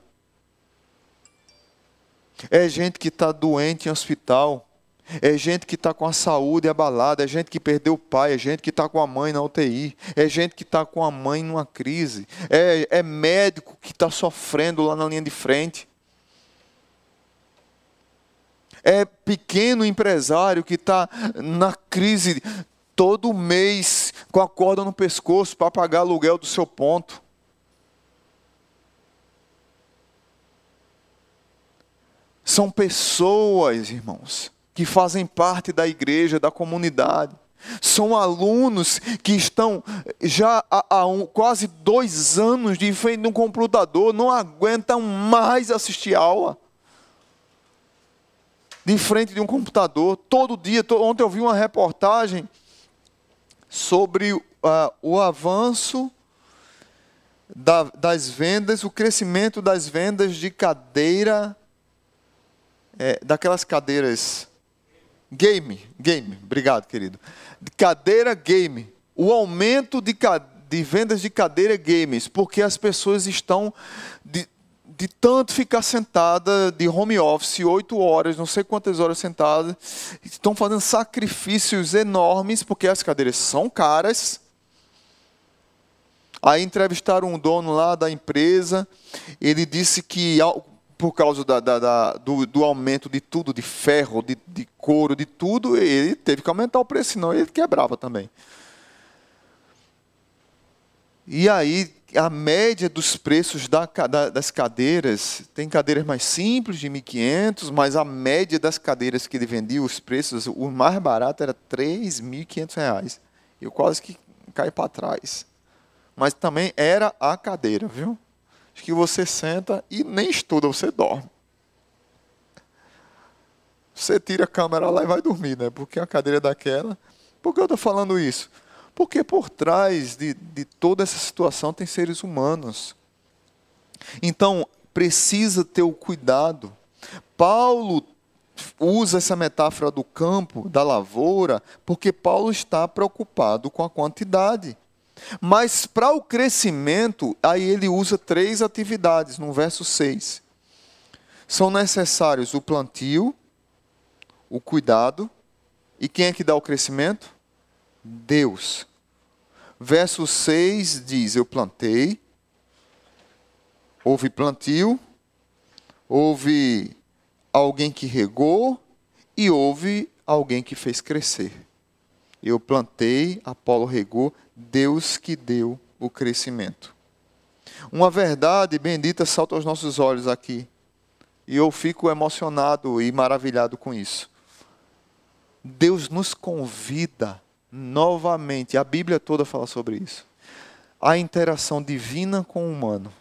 [2.51, 4.69] É gente que está doente em hospital.
[5.23, 8.38] É gente que está com a saúde abalada, é gente que perdeu o pai, é
[8.38, 11.43] gente que está com a mãe na UTI, é gente que está com a mãe
[11.43, 15.88] numa crise, é, é médico que está sofrendo lá na linha de frente.
[18.83, 22.43] É pequeno empresário que está na crise
[22.95, 27.23] todo mês com a corda no pescoço para pagar aluguel do seu ponto.
[32.45, 37.37] São pessoas, irmãos, que fazem parte da igreja, da comunidade.
[37.81, 39.85] São alunos que estão
[40.21, 46.14] já há, um, quase dois anos de frente de um computador, não aguentam mais assistir
[46.14, 46.57] aula.
[48.88, 50.83] De frente de um computador, todo dia.
[50.92, 52.48] Ontem eu vi uma reportagem
[53.68, 54.42] sobre uh,
[55.03, 56.11] o avanço
[57.55, 61.55] da, das vendas, o crescimento das vendas de cadeira
[62.98, 64.48] é, daquelas cadeiras
[65.31, 67.20] game, game, obrigado, querido.
[67.77, 68.90] Cadeira game.
[69.14, 70.16] O aumento de,
[70.66, 73.70] de vendas de cadeira games, porque as pessoas estão
[74.24, 74.48] de,
[74.98, 79.76] de tanto ficar sentada de home office, oito horas, não sei quantas horas sentadas,
[80.24, 84.40] estão fazendo sacrifícios enormes, porque as cadeiras são caras.
[86.42, 88.88] Aí entrevistaram um dono lá da empresa,
[89.40, 90.40] ele disse que
[90.96, 95.14] por causa da, da, da, do, do, aumento de tudo, de ferro, de, de couro,
[95.14, 98.28] de tudo, ele teve que aumentar o preço, senão ele quebrava também.
[101.24, 106.88] E aí, a média dos preços da, da, das cadeiras, tem cadeiras mais simples de
[106.88, 111.55] 1.500, mas a média das cadeiras que ele vendia, os preços, o mais barato era
[111.55, 113.21] 3.500 reais.
[113.61, 114.16] Eu quase que
[114.55, 115.44] caí para trás.
[116.16, 118.18] Mas também era a cadeira, viu?
[118.75, 121.29] Que você senta e nem estuda, você dorme.
[123.94, 125.71] Você tira a câmera lá e vai dormir, né?
[125.71, 126.97] Porque a cadeira é daquela.
[127.42, 128.49] Por que eu estou falando isso?
[128.98, 132.96] Porque por trás de, de toda essa situação tem seres humanos.
[134.20, 136.76] Então, precisa ter o cuidado.
[137.37, 138.02] Paulo
[138.76, 144.76] usa essa metáfora do campo, da lavoura, porque Paulo está preocupado com a quantidade.
[145.40, 150.42] Mas para o crescimento, aí ele usa três atividades no verso 6.
[151.46, 153.32] São necessários o plantio,
[154.50, 155.30] o cuidado,
[156.00, 157.38] e quem é que dá o crescimento?
[158.02, 158.87] Deus.
[159.78, 162.20] Verso 6 diz: Eu plantei,
[164.04, 164.98] houve plantio,
[166.08, 166.96] houve
[167.52, 168.80] alguém que regou
[169.37, 171.52] e houve alguém que fez crescer.
[172.42, 176.94] Eu plantei, Apolo regou, Deus que deu o crescimento.
[177.92, 180.66] Uma verdade bendita salta aos nossos olhos aqui.
[181.46, 184.30] E eu fico emocionado e maravilhado com isso.
[185.64, 190.26] Deus nos convida novamente, a Bíblia toda fala sobre isso,
[191.00, 193.12] a interação divina com o humano.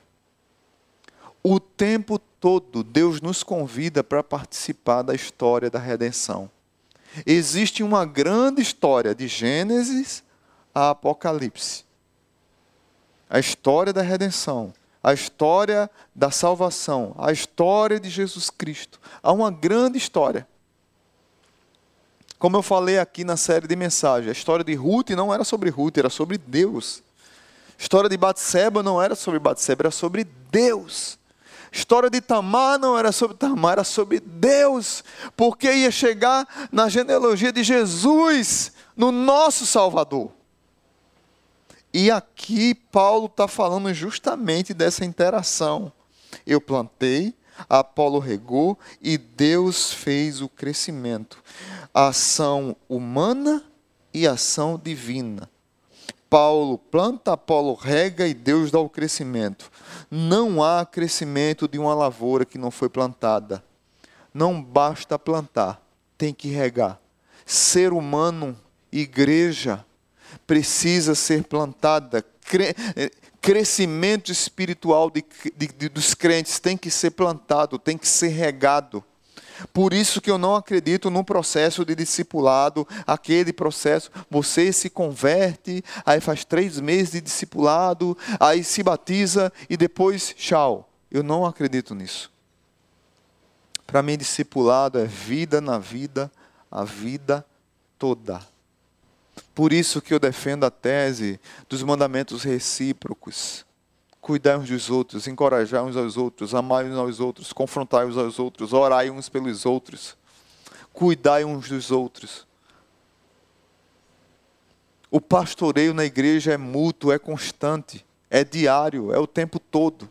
[1.43, 6.49] O tempo todo, Deus nos convida para participar da história da redenção.
[7.25, 10.23] Existe uma grande história de Gênesis
[10.77, 11.83] a Apocalipse.
[13.27, 14.71] A história da redenção,
[15.03, 18.99] a história da salvação, a história de Jesus Cristo.
[19.23, 20.47] Há uma grande história.
[22.39, 25.71] Como eu falei aqui na série de mensagens, a história de Ruth não era sobre
[25.71, 27.01] Ruth, era sobre Deus.
[27.77, 31.17] A história de Batseba não era sobre Batseba, era sobre Deus.
[31.71, 35.03] A história de Tamar não era sobre Tamar, era sobre Deus,
[35.35, 40.31] porque ia chegar na genealogia de Jesus, no nosso Salvador.
[41.91, 45.91] E aqui Paulo está falando justamente dessa interação.
[46.45, 47.33] Eu plantei,
[47.67, 51.41] Apolo regou e Deus fez o crescimento
[52.05, 53.63] ação humana
[54.13, 55.49] e ação divina.
[56.29, 59.71] Paulo planta, Apolo rega e Deus dá o crescimento.
[60.11, 63.63] Não há crescimento de uma lavoura que não foi plantada.
[64.31, 65.81] Não basta plantar,
[66.17, 66.99] tem que regar.
[67.45, 68.55] Ser humano,
[68.91, 69.83] igreja,
[70.45, 72.23] precisa ser plantada.
[73.41, 79.03] Crescimento espiritual de, de, de, dos crentes tem que ser plantado, tem que ser regado.
[79.73, 85.83] Por isso que eu não acredito no processo de discipulado, aquele processo, você se converte,
[86.05, 90.89] aí faz três meses de discipulado, aí se batiza e depois tchau.
[91.11, 92.31] Eu não acredito nisso.
[93.85, 96.31] Para mim, discipulado é vida na vida,
[96.69, 97.45] a vida
[97.97, 98.41] toda.
[99.53, 103.66] Por isso que eu defendo a tese dos mandamentos recíprocos
[104.27, 108.37] cuidar uns dos outros, encorajar uns aos outros, amar uns aos outros, confrontar uns aos
[108.37, 110.17] outros, orar uns pelos outros,
[110.91, 112.45] cuidar uns dos outros.
[115.09, 120.09] O pastoreio na igreja é mútuo, é constante, é diário, é o tempo todo.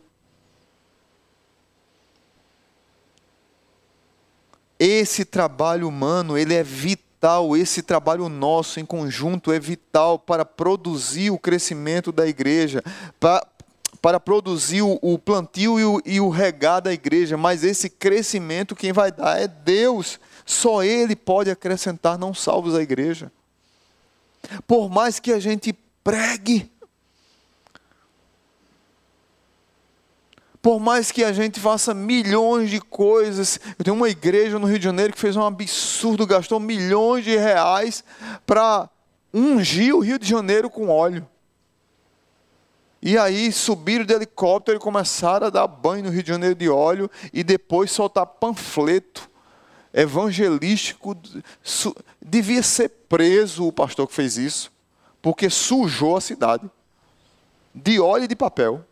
[4.79, 11.29] Esse trabalho humano, ele é vital, esse trabalho nosso em conjunto é vital para produzir
[11.29, 12.83] o crescimento da igreja,
[13.19, 13.45] para,
[14.07, 18.93] para produzir o, plantio e o, e o regar da igreja, mas esse crescimento quem
[18.93, 20.17] vai dar é Deus.
[20.45, 23.29] Só Ele pode acrescentar não salvos à igreja.
[24.65, 25.73] Por mais que a gente
[26.05, 26.71] pregue,
[30.61, 34.79] por mais que a gente faça milhões de coisas, eu tenho uma igreja no Rio
[34.79, 38.05] de Janeiro que fez um absurdo, gastou milhões de reais
[38.45, 38.89] para
[39.33, 41.27] ungir o Rio de Janeiro com óleo.
[43.01, 46.67] E aí subiram de helicóptero e começaram a dar banho no Rio de Janeiro de
[46.67, 49.29] óleo e depois soltar panfleto
[49.93, 51.15] evangelístico.
[52.21, 54.71] Devia ser preso o pastor que fez isso,
[55.21, 56.69] porque sujou a cidade
[57.73, 58.83] de óleo e de papel.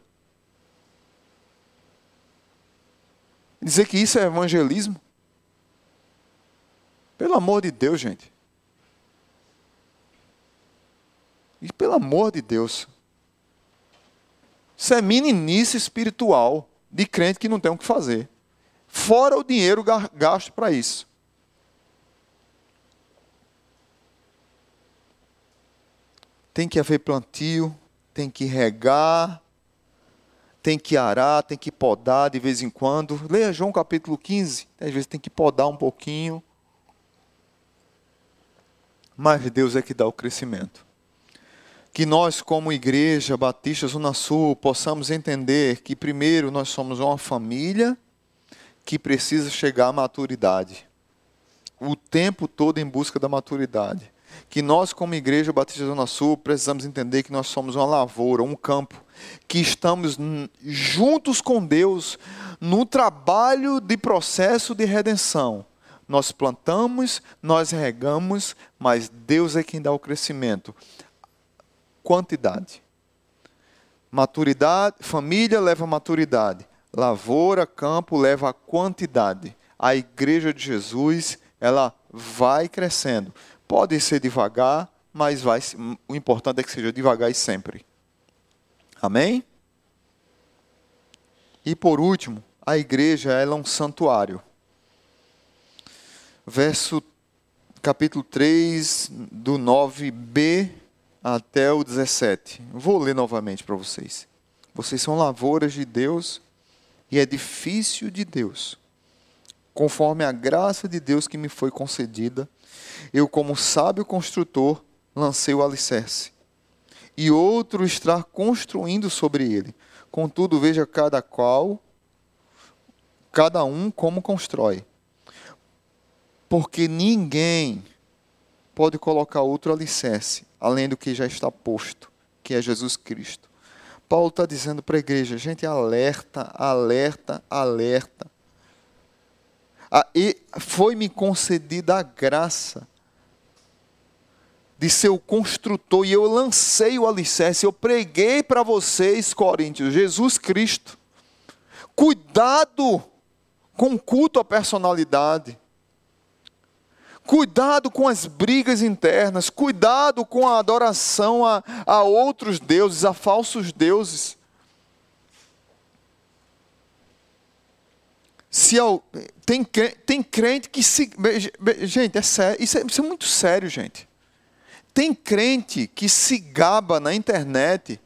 [3.62, 5.02] Dizer que isso é evangelismo?
[7.18, 8.32] Pelo amor de Deus, gente.
[11.62, 12.88] E pelo amor de Deus.
[14.78, 18.30] Isso é meninice espiritual de crente que não tem o que fazer.
[18.88, 21.08] Fora o dinheiro gasto para isso.
[26.54, 27.76] Tem que haver plantio,
[28.14, 29.42] tem que regar,
[30.64, 33.20] tem que arar, tem que podar de vez em quando.
[33.30, 36.42] Leia João capítulo 15, às vezes tem que podar um pouquinho.
[39.18, 40.85] Mas Deus é que dá o crescimento.
[41.96, 47.98] Que nós, como igreja Batista Zona Sul, possamos entender que, primeiro, nós somos uma família
[48.84, 50.86] que precisa chegar à maturidade.
[51.80, 54.12] O tempo todo em busca da maturidade.
[54.50, 58.58] Que nós, como Igreja Batista Zona Sul, precisamos entender que nós somos uma lavoura, um
[58.58, 59.02] campo,
[59.48, 60.18] que estamos
[60.62, 62.20] juntos com Deus
[62.60, 65.66] no trabalho de processo de redenção.
[66.08, 70.76] Nós plantamos, nós regamos, mas Deus é quem dá o crescimento.
[72.06, 72.84] Quantidade.
[74.12, 76.68] Maturidade, família leva a maturidade.
[76.96, 79.58] Lavoura, campo leva a quantidade.
[79.78, 83.34] A igreja de Jesus, ela vai crescendo.
[83.68, 85.60] Pode ser devagar, mas vai,
[86.08, 87.84] o importante é que seja devagar e sempre.
[89.02, 89.44] Amém?
[91.66, 94.40] E por último, a igreja ela é um santuário.
[96.46, 97.02] Verso
[97.82, 100.85] capítulo 3, do 9b
[101.28, 102.62] até o 17.
[102.72, 104.28] Vou ler novamente para vocês.
[104.76, 106.40] Vocês são lavouras de Deus
[107.10, 108.78] e edifício de Deus.
[109.74, 112.48] Conforme a graça de Deus que me foi concedida,
[113.12, 114.84] eu, como sábio construtor,
[115.16, 116.32] lancei o alicerce,
[117.18, 119.74] e outro está construindo sobre ele.
[120.12, 121.82] Contudo, veja cada qual,
[123.32, 124.86] cada um como constrói.
[126.48, 127.84] Porque ninguém
[128.76, 132.12] pode colocar outro alicerce, além do que já está posto,
[132.44, 133.50] que é Jesus Cristo.
[134.08, 138.30] Paulo está dizendo para a igreja, gente, alerta, alerta, alerta.
[139.90, 142.88] Ah, e foi-me concedida a graça
[144.78, 150.38] de ser o construtor, e eu lancei o alicerce, eu preguei para vocês, Coríntios, Jesus
[150.38, 150.98] Cristo.
[151.96, 153.02] Cuidado
[153.78, 155.58] com o culto à personalidade.
[157.26, 163.72] Cuidado com as brigas internas, cuidado com a adoração a, a outros deuses, a falsos
[163.72, 164.38] deuses.
[168.50, 168.78] Se
[169.46, 171.10] tem, tem crente que se.
[171.82, 174.08] Gente, é sério, isso, é, isso é muito sério, gente.
[174.94, 178.00] Tem crente que se gaba na internet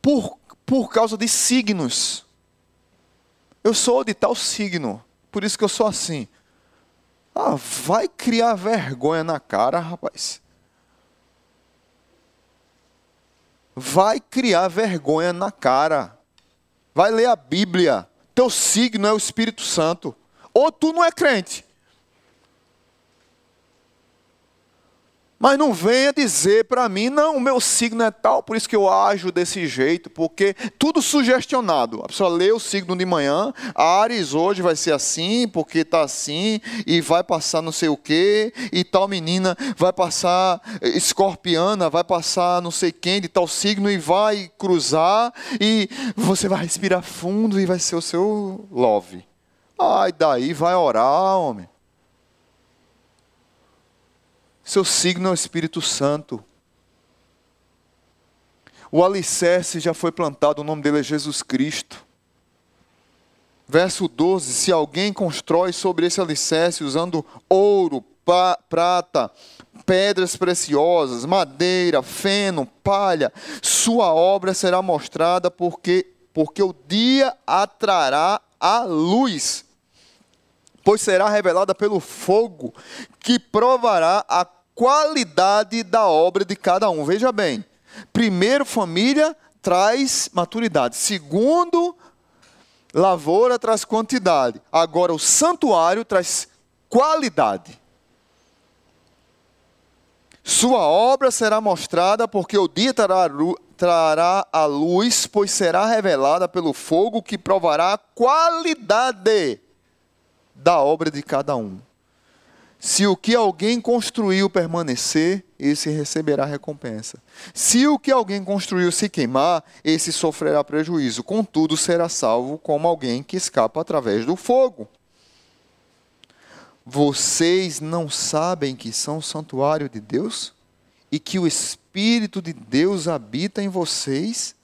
[0.00, 2.24] por, por causa de signos.
[3.64, 5.02] Eu sou de tal signo,
[5.32, 6.28] por isso que eu sou assim.
[7.34, 10.40] Ah, vai criar vergonha na cara, rapaz.
[13.74, 16.16] Vai criar vergonha na cara.
[16.94, 18.08] Vai ler a Bíblia.
[18.34, 20.14] Teu signo é o Espírito Santo.
[20.52, 21.64] Ou tu não é crente.
[25.44, 28.74] Mas não venha dizer para mim, não, o meu signo é tal, por isso que
[28.74, 32.00] eu ajo desse jeito, porque tudo sugestionado.
[32.02, 36.62] A pessoa lê o signo de manhã, Ares hoje vai ser assim, porque está assim,
[36.86, 42.62] e vai passar não sei o quê, e tal menina vai passar escorpiana, vai passar
[42.62, 45.30] não sei quem de tal signo, e vai cruzar,
[45.60, 49.22] e você vai respirar fundo e vai ser o seu love.
[49.78, 51.68] Ai, daí vai orar, homem.
[54.64, 56.42] Seu signo é o Espírito Santo.
[58.90, 62.02] O alicerce já foi plantado, o nome dele é Jesus Cristo.
[63.68, 68.02] Verso 12: Se alguém constrói sobre esse alicerce usando ouro,
[68.68, 69.30] prata,
[69.84, 78.82] pedras preciosas, madeira, feno, palha, sua obra será mostrada porque porque o dia atrará a
[78.82, 79.64] luz
[80.84, 82.74] pois será revelada pelo fogo,
[83.18, 84.44] que provará a
[84.74, 87.04] qualidade da obra de cada um.
[87.04, 87.64] Veja bem,
[88.12, 90.96] primeiro, família traz maturidade.
[90.96, 91.96] Segundo,
[92.92, 94.60] lavoura traz quantidade.
[94.70, 96.48] Agora, o santuário traz
[96.88, 97.80] qualidade.
[100.42, 107.22] Sua obra será mostrada, porque o dia trará, a luz, pois será revelada pelo fogo
[107.22, 109.58] que provará a qualidade
[110.54, 111.80] da obra de cada um.
[112.84, 117.16] Se o que alguém construiu permanecer, esse receberá recompensa.
[117.54, 121.24] Se o que alguém construiu se queimar, esse sofrerá prejuízo.
[121.24, 124.86] Contudo, será salvo como alguém que escapa através do fogo.
[126.84, 130.52] Vocês não sabem que são santuário de Deus?
[131.10, 134.54] E que o Espírito de Deus habita em vocês?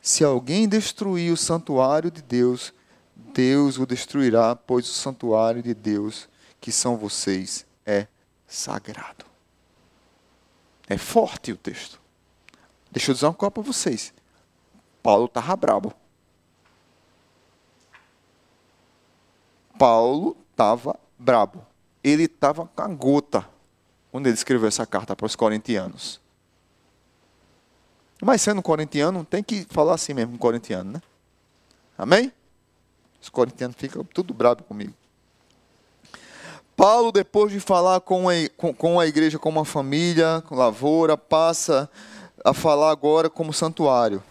[0.00, 2.72] Se alguém destruir o santuário de Deus,
[3.16, 6.28] Deus o destruirá, pois o santuário de Deus,
[6.64, 8.06] que são vocês, é
[8.46, 9.26] sagrado.
[10.88, 12.00] É forte o texto.
[12.90, 14.14] Deixa eu dizer uma coisa para vocês.
[15.02, 15.92] Paulo estava brabo.
[19.78, 21.66] Paulo estava brabo.
[22.02, 23.46] Ele estava com a gota
[24.10, 26.18] quando ele escreveu essa carta para os corintianos.
[28.22, 31.02] Mas sendo corintiano, tem que falar assim mesmo, corintiano, né?
[31.98, 32.32] Amém?
[33.20, 34.94] Os corintianos ficam tudo bravo comigo.
[36.76, 41.16] Paulo, depois de falar com a, com, com a igreja como uma família, com lavoura,
[41.16, 41.88] passa
[42.44, 44.22] a falar agora como santuário.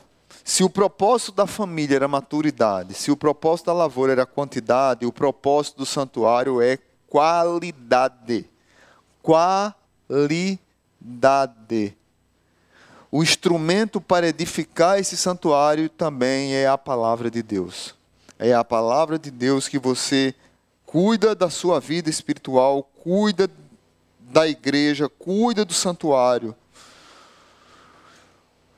[0.44, 5.12] Se o propósito da família era maturidade, se o propósito da lavoura era quantidade, o
[5.12, 6.78] propósito do santuário é
[7.08, 8.50] qualidade.
[9.22, 9.78] Qualidade.
[13.10, 17.96] O instrumento para edificar esse santuário também é a palavra de Deus.
[18.38, 20.36] É a palavra de Deus que você
[20.94, 23.50] cuida da sua vida espiritual, cuida
[24.20, 26.56] da igreja, cuida do santuário.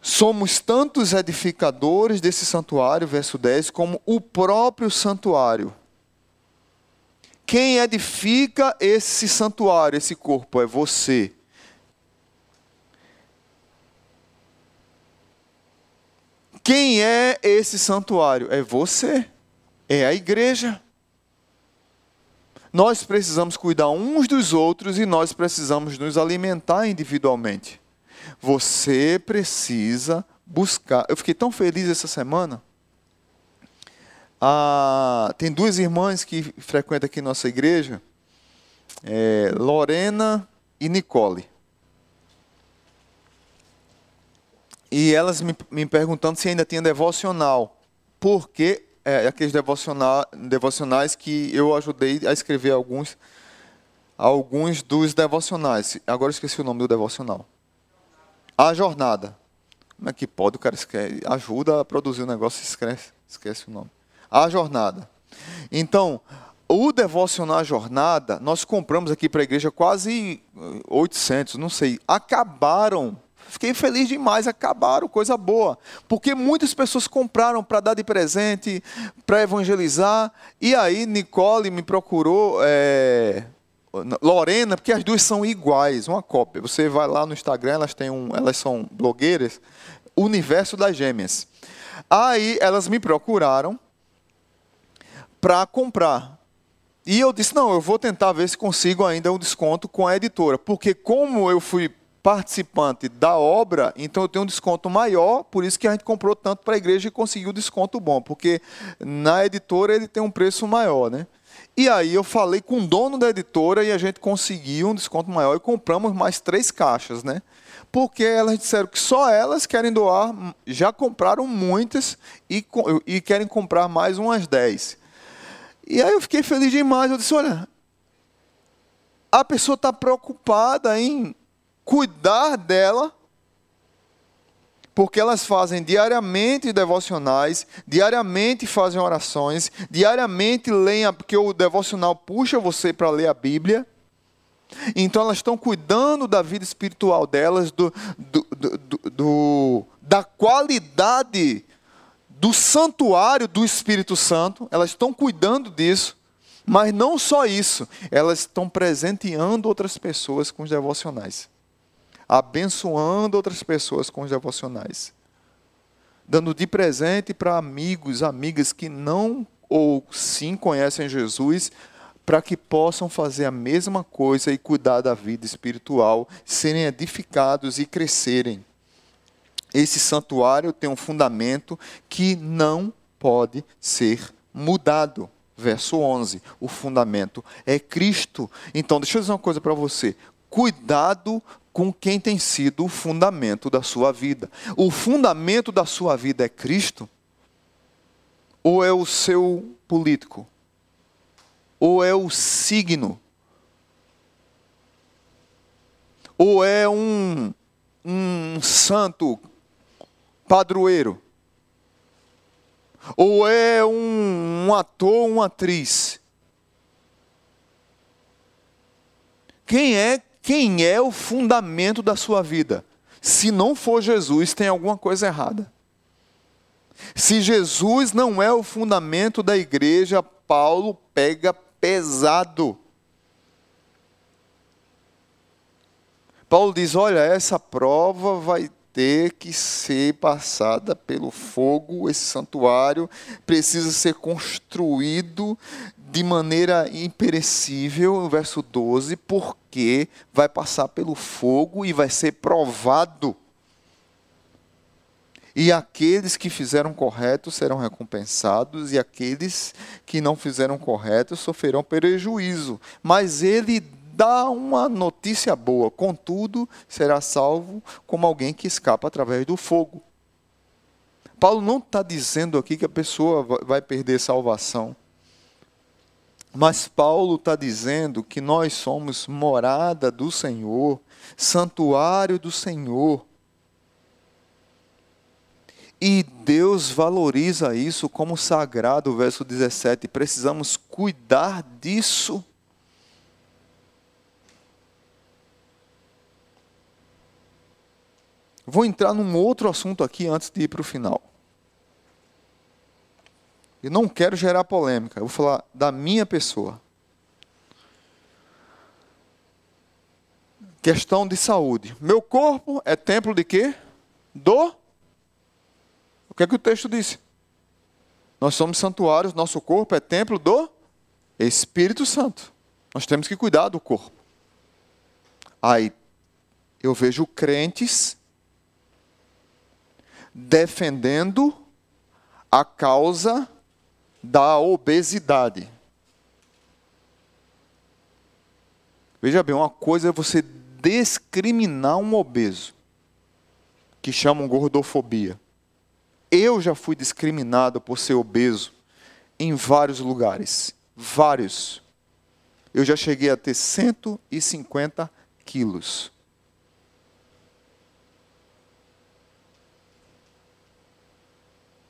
[0.02, 5.76] Somos tantos edificadores desse santuário, verso 10, como o próprio santuário.
[7.46, 11.34] Quem edifica esse santuário, esse corpo, é você.
[16.64, 18.48] Quem é esse santuário?
[18.54, 19.28] É você.
[19.90, 20.82] É a igreja.
[22.76, 27.80] Nós precisamos cuidar uns dos outros e nós precisamos nos alimentar individualmente.
[28.42, 31.06] Você precisa buscar.
[31.08, 32.62] Eu fiquei tão feliz essa semana.
[34.42, 38.02] Ah, tem duas irmãs que frequentam aqui nossa igreja,
[39.06, 40.46] é, Lorena
[40.78, 41.48] e Nicole.
[44.92, 47.80] E elas me, me perguntando se ainda tinha devocional.
[48.20, 53.16] Porque é, aqueles devocional, devocionais que eu ajudei a escrever alguns,
[54.18, 56.00] alguns dos devocionais.
[56.08, 57.46] Agora esqueci o nome do devocional.
[58.58, 59.38] A jornada.
[59.96, 60.58] Como é que pode?
[60.58, 63.92] O cara esquece, ajuda a produzir o um negócio e esquece, esquece o nome.
[64.30, 65.08] A jornada.
[65.72, 66.20] Então,
[66.68, 70.42] o devocional jornada, nós compramos aqui para a igreja quase
[70.88, 72.00] 800, não sei.
[72.08, 73.18] Acabaram
[73.56, 75.80] Fiquei feliz demais, acabaram, coisa boa.
[76.10, 78.84] Porque muitas pessoas compraram para dar de presente,
[79.26, 80.30] para evangelizar.
[80.60, 83.46] E aí Nicole me procurou, é,
[84.22, 86.62] Lorena, porque as duas são iguais, uma cópia.
[86.62, 89.62] Você vai lá no Instagram, elas, têm um, elas são blogueiras,
[90.18, 91.48] Universo das Gêmeas.
[92.10, 93.80] Aí elas me procuraram
[95.40, 96.38] para comprar.
[97.06, 100.18] E eu disse: não, eu vou tentar ver se consigo ainda um desconto com a
[100.18, 100.58] editora.
[100.58, 101.90] Porque, como eu fui
[102.26, 106.36] participante da obra, então eu tenho um desconto maior, por isso que a gente comprou
[106.36, 108.60] tanto para a igreja e conseguiu desconto bom, porque
[109.00, 111.28] na editora ele tem um preço maior, né?
[111.78, 115.30] E aí eu falei com o dono da editora e a gente conseguiu um desconto
[115.30, 117.44] maior e compramos mais três caixas, né?
[117.92, 120.34] Porque elas disseram que só elas querem doar,
[120.66, 122.18] já compraram muitas
[122.50, 122.66] e,
[123.06, 124.98] e querem comprar mais umas dez.
[125.86, 127.12] E aí eu fiquei feliz demais.
[127.12, 127.68] Eu disse: olha,
[129.32, 131.36] a pessoa está preocupada em
[131.86, 133.14] cuidar dela,
[134.96, 142.92] porque elas fazem diariamente devocionais, diariamente fazem orações, diariamente leem, porque o devocional puxa você
[142.92, 143.86] para ler a Bíblia.
[144.96, 151.64] Então elas estão cuidando da vida espiritual delas, do, do, do, do, da qualidade
[152.30, 156.18] do santuário do Espírito Santo, elas estão cuidando disso,
[156.66, 161.48] mas não só isso, elas estão presenteando outras pessoas com os devocionais
[162.28, 165.14] abençoando outras pessoas com os devocionais,
[166.28, 171.72] dando de presente para amigos, amigas que não ou sim conhecem Jesus,
[172.26, 177.86] para que possam fazer a mesma coisa e cuidar da vida espiritual, serem edificados e
[177.86, 178.66] crescerem.
[179.74, 181.78] Esse santuário tem um fundamento
[182.10, 185.30] que não pode ser mudado.
[185.58, 188.50] Verso 11: o fundamento é Cristo.
[188.74, 190.16] Então, deixa eu dizer uma coisa para você:
[190.50, 191.42] cuidado
[191.76, 194.50] com quem tem sido o fundamento da sua vida.
[194.78, 197.10] O fundamento da sua vida é Cristo?
[198.64, 200.48] Ou é o seu político?
[201.78, 203.20] Ou é o signo?
[206.38, 207.54] Ou é um,
[208.06, 209.38] um santo
[210.48, 211.22] padroeiro?
[213.18, 216.22] Ou é um, um ator, uma atriz?
[219.66, 222.86] Quem é quem é o fundamento da sua vida?
[223.20, 225.74] Se não for Jesus, tem alguma coisa errada.
[227.16, 232.78] Se Jesus não é o fundamento da igreja, Paulo pega pesado.
[236.48, 243.10] Paulo diz: olha, essa prova vai ter que ser passada pelo fogo, esse santuário
[243.48, 245.58] precisa ser construído
[246.12, 253.36] de maneira imperecível, no verso 12, porque vai passar pelo fogo e vai ser provado.
[255.56, 259.74] E aqueles que fizeram correto serão recompensados, e aqueles
[260.06, 262.80] que não fizeram correto sofrerão prejuízo.
[263.02, 269.58] Mas ele dá uma notícia boa, contudo, será salvo como alguém que escapa através do
[269.58, 270.02] fogo.
[271.40, 274.96] Paulo não está dizendo aqui que a pessoa vai perder salvação.
[276.56, 281.02] Mas Paulo está dizendo que nós somos morada do Senhor,
[281.36, 283.26] santuário do Senhor.
[286.00, 290.08] E Deus valoriza isso como sagrado, verso 17.
[290.08, 292.42] Precisamos cuidar disso.
[298.66, 301.22] Vou entrar num outro assunto aqui antes de ir para o final.
[303.86, 306.82] E não quero gerar polêmica, eu vou falar da minha pessoa.
[310.82, 311.96] Questão de saúde.
[312.02, 313.76] Meu corpo é templo de quê?
[314.34, 314.76] Do.
[316.28, 317.20] O que é que o texto disse?
[318.42, 320.68] Nós somos santuários, nosso corpo é templo do
[321.38, 322.52] Espírito Santo.
[322.92, 324.18] Nós temos que cuidar do corpo.
[325.62, 325.94] Aí
[326.82, 328.18] eu vejo crentes
[330.34, 331.56] defendendo
[332.52, 333.48] a causa
[334.26, 335.70] da obesidade.
[339.22, 340.44] Veja bem, uma coisa é você
[340.82, 342.74] discriminar um obeso,
[344.02, 345.40] que chamam gordofobia.
[346.30, 348.74] Eu já fui discriminado por ser obeso
[349.40, 350.76] em vários lugares.
[350.96, 351.82] Vários.
[352.74, 355.10] Eu já cheguei a ter 150
[355.44, 356.12] quilos.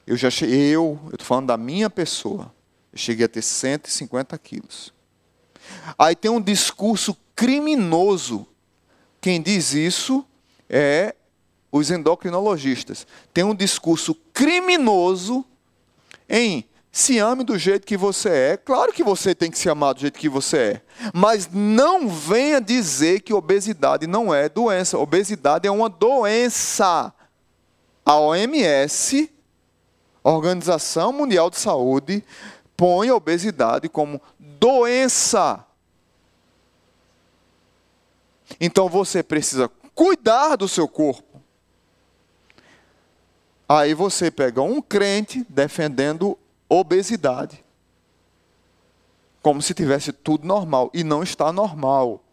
[0.06, 2.54] Eu já cheguei, eu, eu estou falando da minha pessoa,
[2.94, 4.94] eu cheguei a ter 150 quilos.
[5.98, 8.48] Aí tem um discurso criminoso.
[9.20, 10.26] Quem diz isso
[10.70, 11.16] é
[11.72, 13.06] os endocrinologistas.
[13.34, 15.44] Tem um discurso criminoso
[16.30, 18.58] em se ame do jeito que você é.
[18.58, 20.82] Claro que você tem que se amar do jeito que você é.
[21.14, 24.98] Mas não venha dizer que obesidade não é doença.
[24.98, 27.14] Obesidade é uma doença.
[28.06, 29.30] A OMS
[30.32, 32.24] Organização Mundial de Saúde
[32.76, 35.64] põe a obesidade como doença.
[38.60, 41.40] Então você precisa cuidar do seu corpo.
[43.70, 46.36] Aí você pega um crente defendendo
[46.68, 47.64] obesidade.
[49.44, 50.90] Como se tivesse tudo normal.
[50.92, 52.24] E não está normal.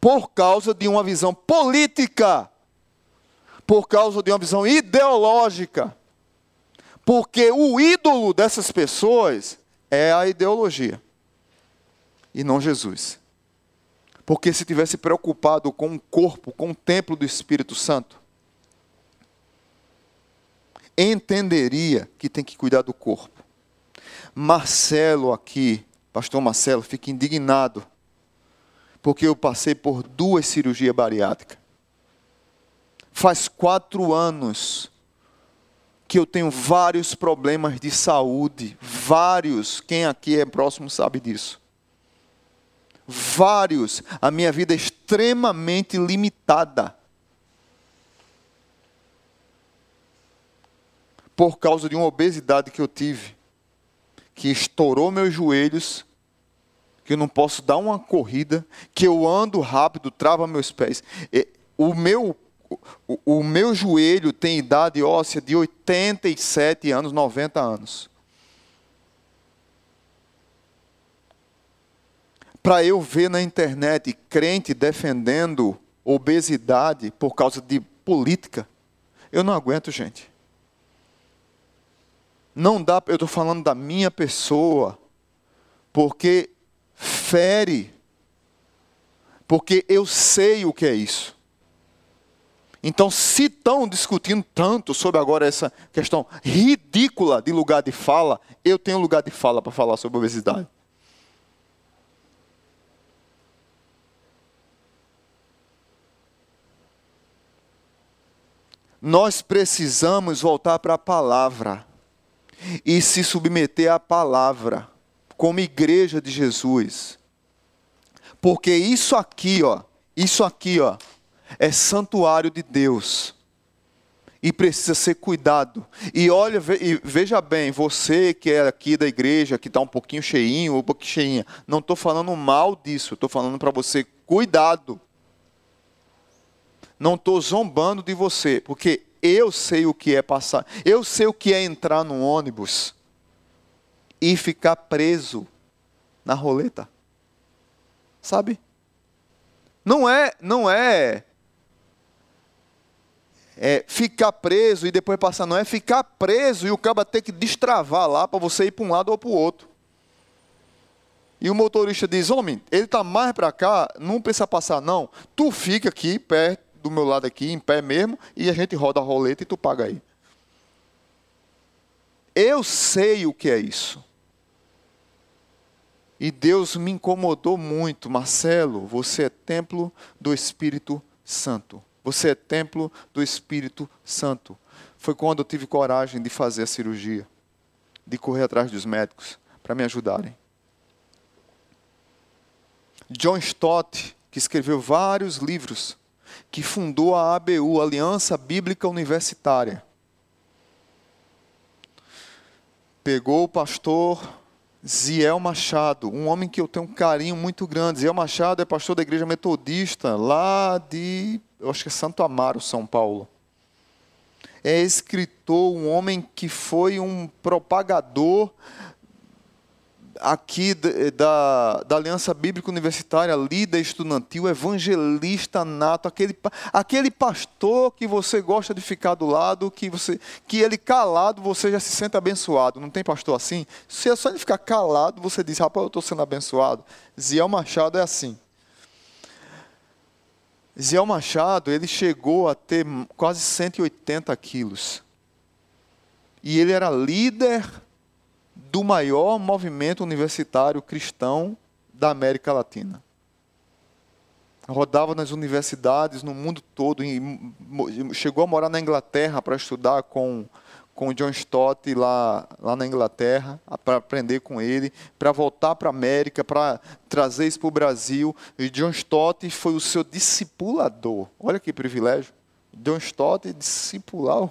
[0.00, 2.50] Por causa de uma visão política.
[3.66, 5.94] Por causa de uma visão ideológica.
[7.04, 9.58] Porque o ídolo dessas pessoas
[9.90, 11.00] é a ideologia
[12.34, 13.20] e não Jesus.
[14.24, 18.18] Porque se tivesse preocupado com o corpo, com o templo do Espírito Santo,
[20.96, 23.44] entenderia que tem que cuidar do corpo.
[24.34, 27.86] Marcelo aqui, pastor Marcelo, fica indignado,
[29.02, 31.58] porque eu passei por duas cirurgias bariátricas.
[33.12, 34.90] Faz quatro anos
[36.14, 41.60] que eu tenho vários problemas de saúde, vários, quem aqui é próximo sabe disso.
[43.04, 46.96] Vários, a minha vida é extremamente limitada.
[51.34, 53.34] Por causa de uma obesidade que eu tive,
[54.36, 56.06] que estourou meus joelhos,
[57.04, 61.02] que eu não posso dar uma corrida, que eu ando rápido, trava meus pés.
[61.76, 62.36] O meu
[63.06, 68.10] o, meu joelho tem idade óssea de 87 anos, 90 anos.
[72.62, 78.68] Para eu ver na internet crente defendendo obesidade por causa de política,
[79.30, 80.30] eu não aguento, gente.
[82.54, 84.96] Não dá, eu estou falando da minha pessoa,
[85.92, 86.50] porque
[86.94, 87.92] fere,
[89.46, 91.36] porque eu sei o que é isso.
[92.86, 98.78] Então, se estão discutindo tanto sobre agora essa questão ridícula de lugar de fala, eu
[98.78, 100.68] tenho lugar de fala para falar sobre obesidade.
[109.00, 111.86] Nós precisamos voltar para a palavra
[112.84, 114.90] e se submeter à palavra
[115.38, 117.18] como igreja de Jesus.
[118.42, 119.80] Porque isso aqui, ó,
[120.14, 120.98] isso aqui, ó,
[121.58, 123.34] é santuário de Deus
[124.44, 125.86] e precisa ser cuidado.
[126.12, 130.22] E olha, e veja bem, você que é aqui da igreja, que está um pouquinho
[130.22, 135.00] cheinho ou um pouquinho cheinha, não estou falando mal disso, estou falando para você, cuidado.
[136.98, 141.32] Não estou zombando de você, porque eu sei o que é passar, eu sei o
[141.32, 142.94] que é entrar num ônibus
[144.20, 145.46] e ficar preso
[146.22, 146.86] na roleta.
[148.20, 148.60] Sabe?
[149.82, 151.24] Não é, não é
[153.56, 157.32] é, ficar preso e depois passar, não é ficar preso e o cabo ter que
[157.32, 159.68] destravar lá para você ir para um lado ou para o outro.
[161.40, 165.08] E o motorista diz: Homem, ele está mais para cá, não precisa passar, não.
[165.36, 169.00] Tu fica aqui, perto do meu lado aqui, em pé mesmo, e a gente roda
[169.00, 170.00] a roleta e tu paga aí.
[172.34, 174.02] Eu sei o que é isso.
[176.18, 181.82] E Deus me incomodou muito, Marcelo, você é templo do Espírito Santo.
[182.04, 184.56] Você é templo do Espírito Santo.
[184.98, 187.26] Foi quando eu tive coragem de fazer a cirurgia,
[188.06, 190.36] de correr atrás dos médicos para me ajudarem.
[193.10, 195.96] John Stott, que escreveu vários livros,
[196.50, 199.82] que fundou a ABU, Aliança Bíblica Universitária,
[203.02, 204.22] pegou o pastor
[204.86, 208.00] Ziel Machado, um homem que eu tenho um carinho muito grande.
[208.00, 212.60] Ziel Machado é pastor da igreja metodista lá de eu acho que é Santo Amaro,
[212.60, 213.26] São Paulo.
[214.62, 218.50] É escritor, um homem que foi um propagador
[220.20, 226.36] aqui da, da Aliança Bíblica Universitária, líder estudantil, evangelista nato, aquele,
[226.72, 231.70] aquele pastor que você gosta de ficar do lado, que você que ele calado você
[231.70, 232.78] já se sente abençoado.
[232.78, 233.66] Não tem pastor assim?
[233.88, 236.84] Se é só ele ficar calado, você diz, rapaz, eu estou sendo abençoado.
[237.18, 238.38] Ziel Machado é assim.
[240.80, 242.84] Ziel Machado, ele chegou a ter
[243.16, 245.02] quase 180 quilos.
[246.42, 247.64] E ele era líder
[248.54, 251.56] do maior movimento universitário cristão
[251.92, 253.02] da América Latina.
[254.68, 257.02] Rodava nas universidades no mundo todo,
[258.12, 260.46] chegou a morar na Inglaterra para estudar com
[260.94, 265.88] com o John Stott lá, lá na Inglaterra, para aprender com ele, para voltar para
[265.88, 268.36] a América, para trazer isso para o Brasil.
[268.58, 271.28] E John Stott foi o seu discipulador.
[271.38, 272.32] Olha que privilégio.
[272.72, 274.50] John Stott discipular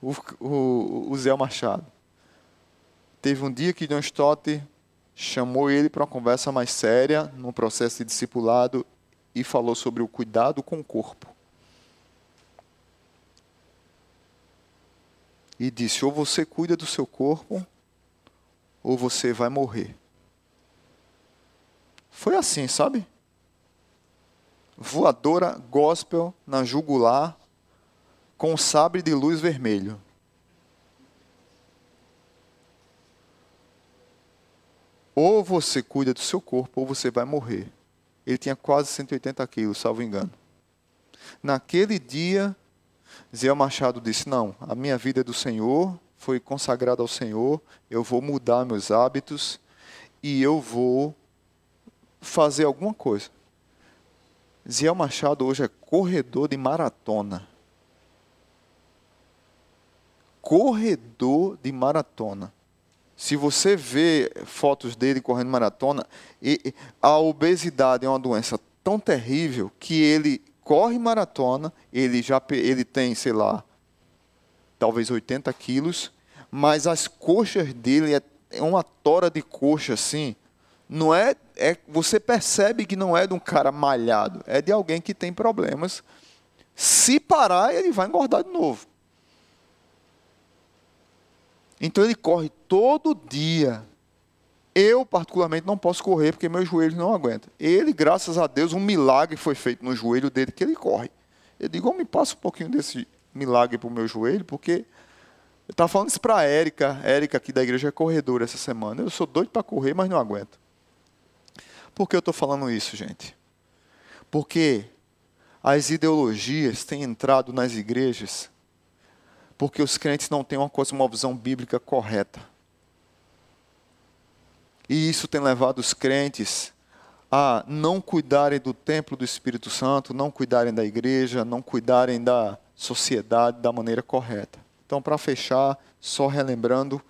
[0.00, 1.84] o, o, o Zé Machado.
[3.20, 4.62] Teve um dia que John Stott
[5.14, 8.86] chamou ele para uma conversa mais séria, num processo de discipulado,
[9.34, 11.26] e falou sobre o cuidado com o corpo.
[15.60, 17.64] E disse: ou você cuida do seu corpo,
[18.82, 19.94] ou você vai morrer.
[22.10, 23.06] Foi assim, sabe?
[24.74, 27.38] Voadora gospel na jugular,
[28.38, 30.00] com sabre de luz vermelho.
[35.14, 37.70] Ou você cuida do seu corpo, ou você vai morrer.
[38.26, 40.30] Ele tinha quase 180 quilos, salvo engano.
[41.42, 42.56] Naquele dia,
[43.34, 48.02] Zé Machado disse: Não, a minha vida é do Senhor, foi consagrada ao Senhor, eu
[48.02, 49.60] vou mudar meus hábitos
[50.22, 51.14] e eu vou
[52.20, 53.30] fazer alguma coisa.
[54.68, 57.48] Zé Machado hoje é corredor de maratona.
[60.42, 62.52] Corredor de maratona.
[63.16, 66.06] Se você vê fotos dele correndo maratona,
[67.00, 73.12] a obesidade é uma doença tão terrível que ele corre maratona, ele já ele tem,
[73.12, 73.64] sei lá,
[74.78, 76.12] talvez 80 quilos,
[76.48, 80.36] mas as coxas dele é, é uma tora de coxa assim.
[80.88, 85.00] Não é, é, você percebe que não é de um cara malhado, é de alguém
[85.00, 86.04] que tem problemas.
[86.76, 88.86] Se parar, ele vai engordar de novo.
[91.80, 93.84] Então ele corre todo dia.
[94.80, 97.52] Eu, particularmente, não posso correr porque meus joelhos não aguentam.
[97.58, 101.10] Ele, graças a Deus, um milagre foi feito no joelho dele que ele corre.
[101.58, 104.86] Eu digo, me passa um pouquinho desse milagre para o meu joelho, porque
[105.68, 109.02] eu estava falando isso para a Érica, Érica aqui da igreja é corredora essa semana.
[109.02, 110.58] Eu sou doido para correr, mas não aguento.
[111.94, 113.36] Por que eu estou falando isso, gente?
[114.30, 114.86] Porque
[115.62, 118.48] as ideologias têm entrado nas igrejas
[119.58, 122.40] porque os crentes não têm uma cosmovisão bíblica correta.
[124.90, 126.72] E isso tem levado os crentes
[127.30, 132.58] a não cuidarem do templo do Espírito Santo, não cuidarem da igreja, não cuidarem da
[132.74, 134.58] sociedade da maneira correta.
[134.84, 137.00] Então, para fechar, só relembrando,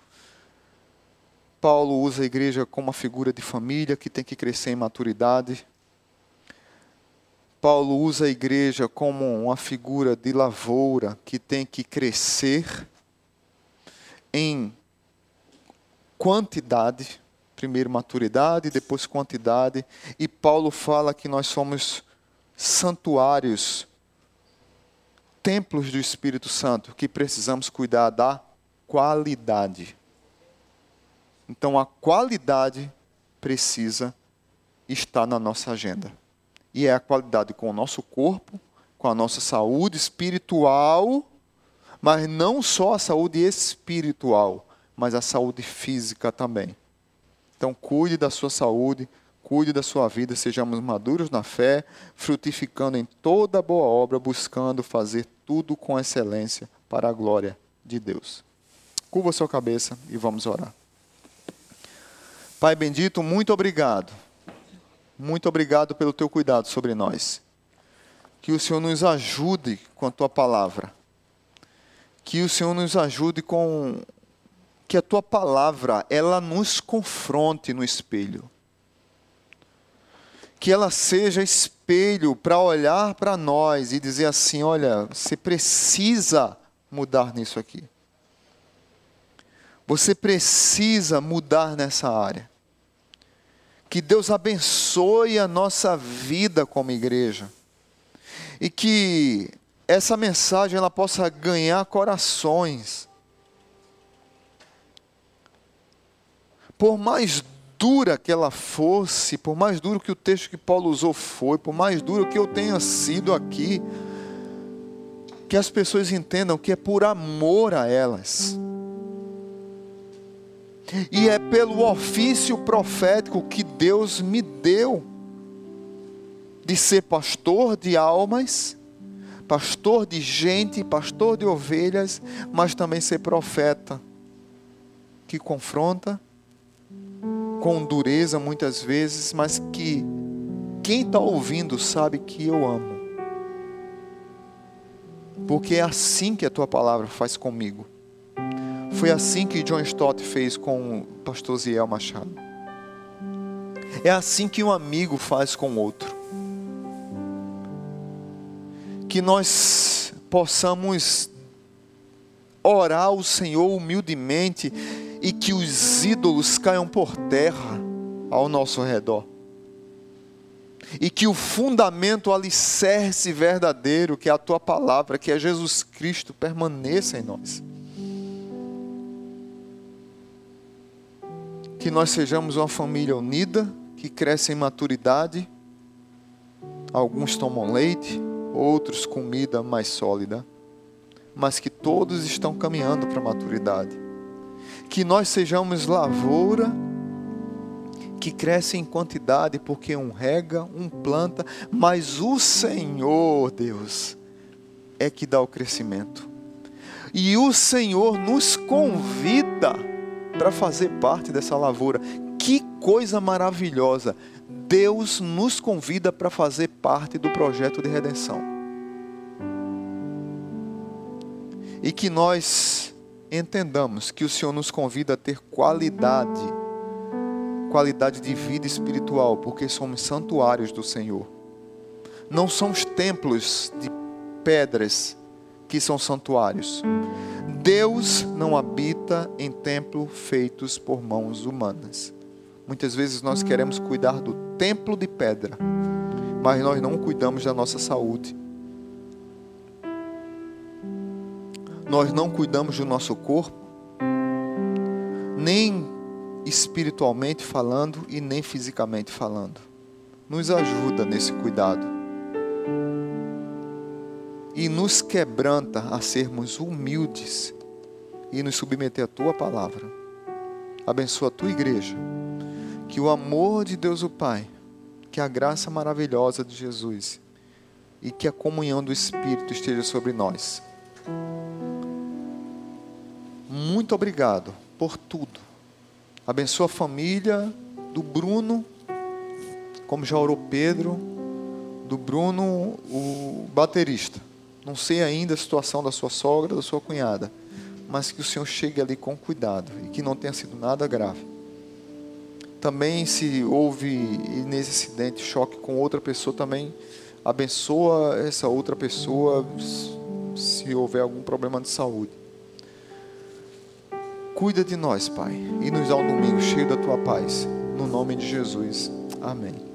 [1.59, 5.65] Paulo usa a igreja como uma figura de família que tem que crescer em maturidade.
[7.59, 12.87] Paulo usa a igreja como uma figura de lavoura que tem que crescer
[14.31, 14.71] em
[16.15, 17.19] quantidade,
[17.61, 19.85] primeiro maturidade, depois quantidade,
[20.17, 22.03] e Paulo fala que nós somos
[22.57, 23.87] santuários,
[25.43, 28.41] templos do Espírito Santo, que precisamos cuidar da
[28.87, 29.95] qualidade.
[31.47, 32.91] Então a qualidade
[33.39, 34.11] precisa
[34.89, 36.11] estar na nossa agenda.
[36.73, 38.59] E é a qualidade com o nosso corpo,
[38.97, 41.29] com a nossa saúde espiritual,
[42.01, 46.75] mas não só a saúde espiritual, mas a saúde física também.
[47.61, 49.07] Então, cuide da sua saúde,
[49.43, 51.83] cuide da sua vida, sejamos maduros na fé,
[52.15, 57.55] frutificando em toda boa obra, buscando fazer tudo com excelência para a glória
[57.85, 58.43] de Deus.
[59.11, 60.73] Curva sua cabeça e vamos orar.
[62.59, 64.11] Pai bendito, muito obrigado.
[65.15, 67.43] Muito obrigado pelo teu cuidado sobre nós.
[68.41, 70.91] Que o Senhor nos ajude com a tua palavra.
[72.23, 74.01] Que o Senhor nos ajude com
[74.91, 78.51] que a tua palavra ela nos confronte no espelho.
[80.59, 86.57] Que ela seja espelho para olhar para nós e dizer assim: olha, você precisa
[86.91, 87.85] mudar nisso aqui.
[89.87, 92.51] Você precisa mudar nessa área.
[93.89, 97.49] Que Deus abençoe a nossa vida como igreja.
[98.59, 99.49] E que
[99.87, 103.09] essa mensagem ela possa ganhar corações
[106.81, 107.43] por mais
[107.77, 111.75] dura que ela fosse, por mais duro que o texto que Paulo usou foi, por
[111.75, 113.79] mais duro que eu tenha sido aqui,
[115.47, 118.57] que as pessoas entendam que é por amor a elas.
[121.11, 125.03] E é pelo ofício profético que Deus me deu
[126.65, 128.75] de ser pastor de almas,
[129.47, 132.19] pastor de gente, pastor de ovelhas,
[132.51, 134.01] mas também ser profeta
[135.27, 136.19] que confronta,
[137.61, 140.03] com dureza muitas vezes, mas que
[140.83, 142.99] quem está ouvindo sabe que eu amo.
[145.47, 147.85] Porque é assim que a tua palavra faz comigo.
[148.93, 152.33] Foi assim que John Stott fez com o pastor Ziel Machado.
[154.03, 156.15] É assim que um amigo faz com outro.
[159.07, 161.29] Que nós possamos
[162.63, 164.71] orar ao Senhor humildemente
[165.21, 167.79] e que os ídolos caiam por terra
[168.31, 169.25] ao nosso redor.
[170.99, 175.83] E que o fundamento, o alicerce verdadeiro, que é a tua palavra, que é Jesus
[175.83, 177.63] Cristo, permaneça em nós.
[181.77, 185.47] Que nós sejamos uma família unida, que cresce em maturidade.
[186.91, 188.19] Alguns tomam leite,
[188.53, 190.45] outros comida mais sólida,
[191.33, 194.00] mas que todos estão caminhando para a maturidade
[194.91, 196.69] que nós sejamos lavoura
[198.19, 204.17] que cresce em quantidade, porque um rega, um planta, mas o Senhor, Deus,
[204.99, 206.29] é que dá o crescimento.
[207.13, 209.73] E o Senhor nos convida
[210.37, 211.99] para fazer parte dessa lavoura.
[212.37, 214.13] Que coisa maravilhosa!
[214.67, 218.41] Deus nos convida para fazer parte do projeto de redenção.
[221.81, 222.90] E que nós
[223.31, 226.41] entendamos que o Senhor nos convida a ter qualidade,
[227.71, 231.25] qualidade de vida espiritual, porque somos santuários do Senhor.
[232.29, 233.89] Não são os templos de
[234.43, 235.15] pedras
[235.67, 236.83] que são santuários.
[237.63, 242.13] Deus não habita em templos feitos por mãos humanas.
[242.67, 245.57] Muitas vezes nós queremos cuidar do templo de pedra,
[246.43, 248.35] mas nós não cuidamos da nossa saúde.
[251.91, 253.57] Nós não cuidamos do nosso corpo,
[255.37, 255.85] nem
[256.45, 259.59] espiritualmente falando e nem fisicamente falando.
[260.29, 261.85] Nos ajuda nesse cuidado.
[264.55, 267.53] E nos quebranta a sermos humildes
[268.31, 269.85] e nos submeter à tua palavra.
[270.87, 271.97] Abençoa a tua igreja.
[272.87, 274.47] Que o amor de Deus o Pai,
[275.11, 277.19] que a graça maravilhosa de Jesus
[278.01, 280.63] e que a comunhão do Espírito esteja sobre nós
[283.51, 285.39] muito obrigado por tudo.
[286.25, 287.51] Abençoa a família
[287.93, 288.63] do Bruno,
[289.85, 290.97] como já orou Pedro,
[291.89, 294.21] do Bruno, o baterista.
[294.65, 297.31] Não sei ainda a situação da sua sogra, da sua cunhada,
[297.89, 301.27] mas que o Senhor chegue ali com cuidado e que não tenha sido nada grave.
[302.61, 303.97] Também, se houve
[304.45, 306.73] nesse acidente choque com outra pessoa, também
[307.23, 309.45] Abençoa essa outra pessoa
[310.35, 312.20] se houver algum problema de saúde.
[314.41, 317.47] Cuida de nós, Pai, e nos dá um domingo cheio da tua paz.
[317.77, 318.91] No nome de Jesus.
[319.21, 319.70] Amém.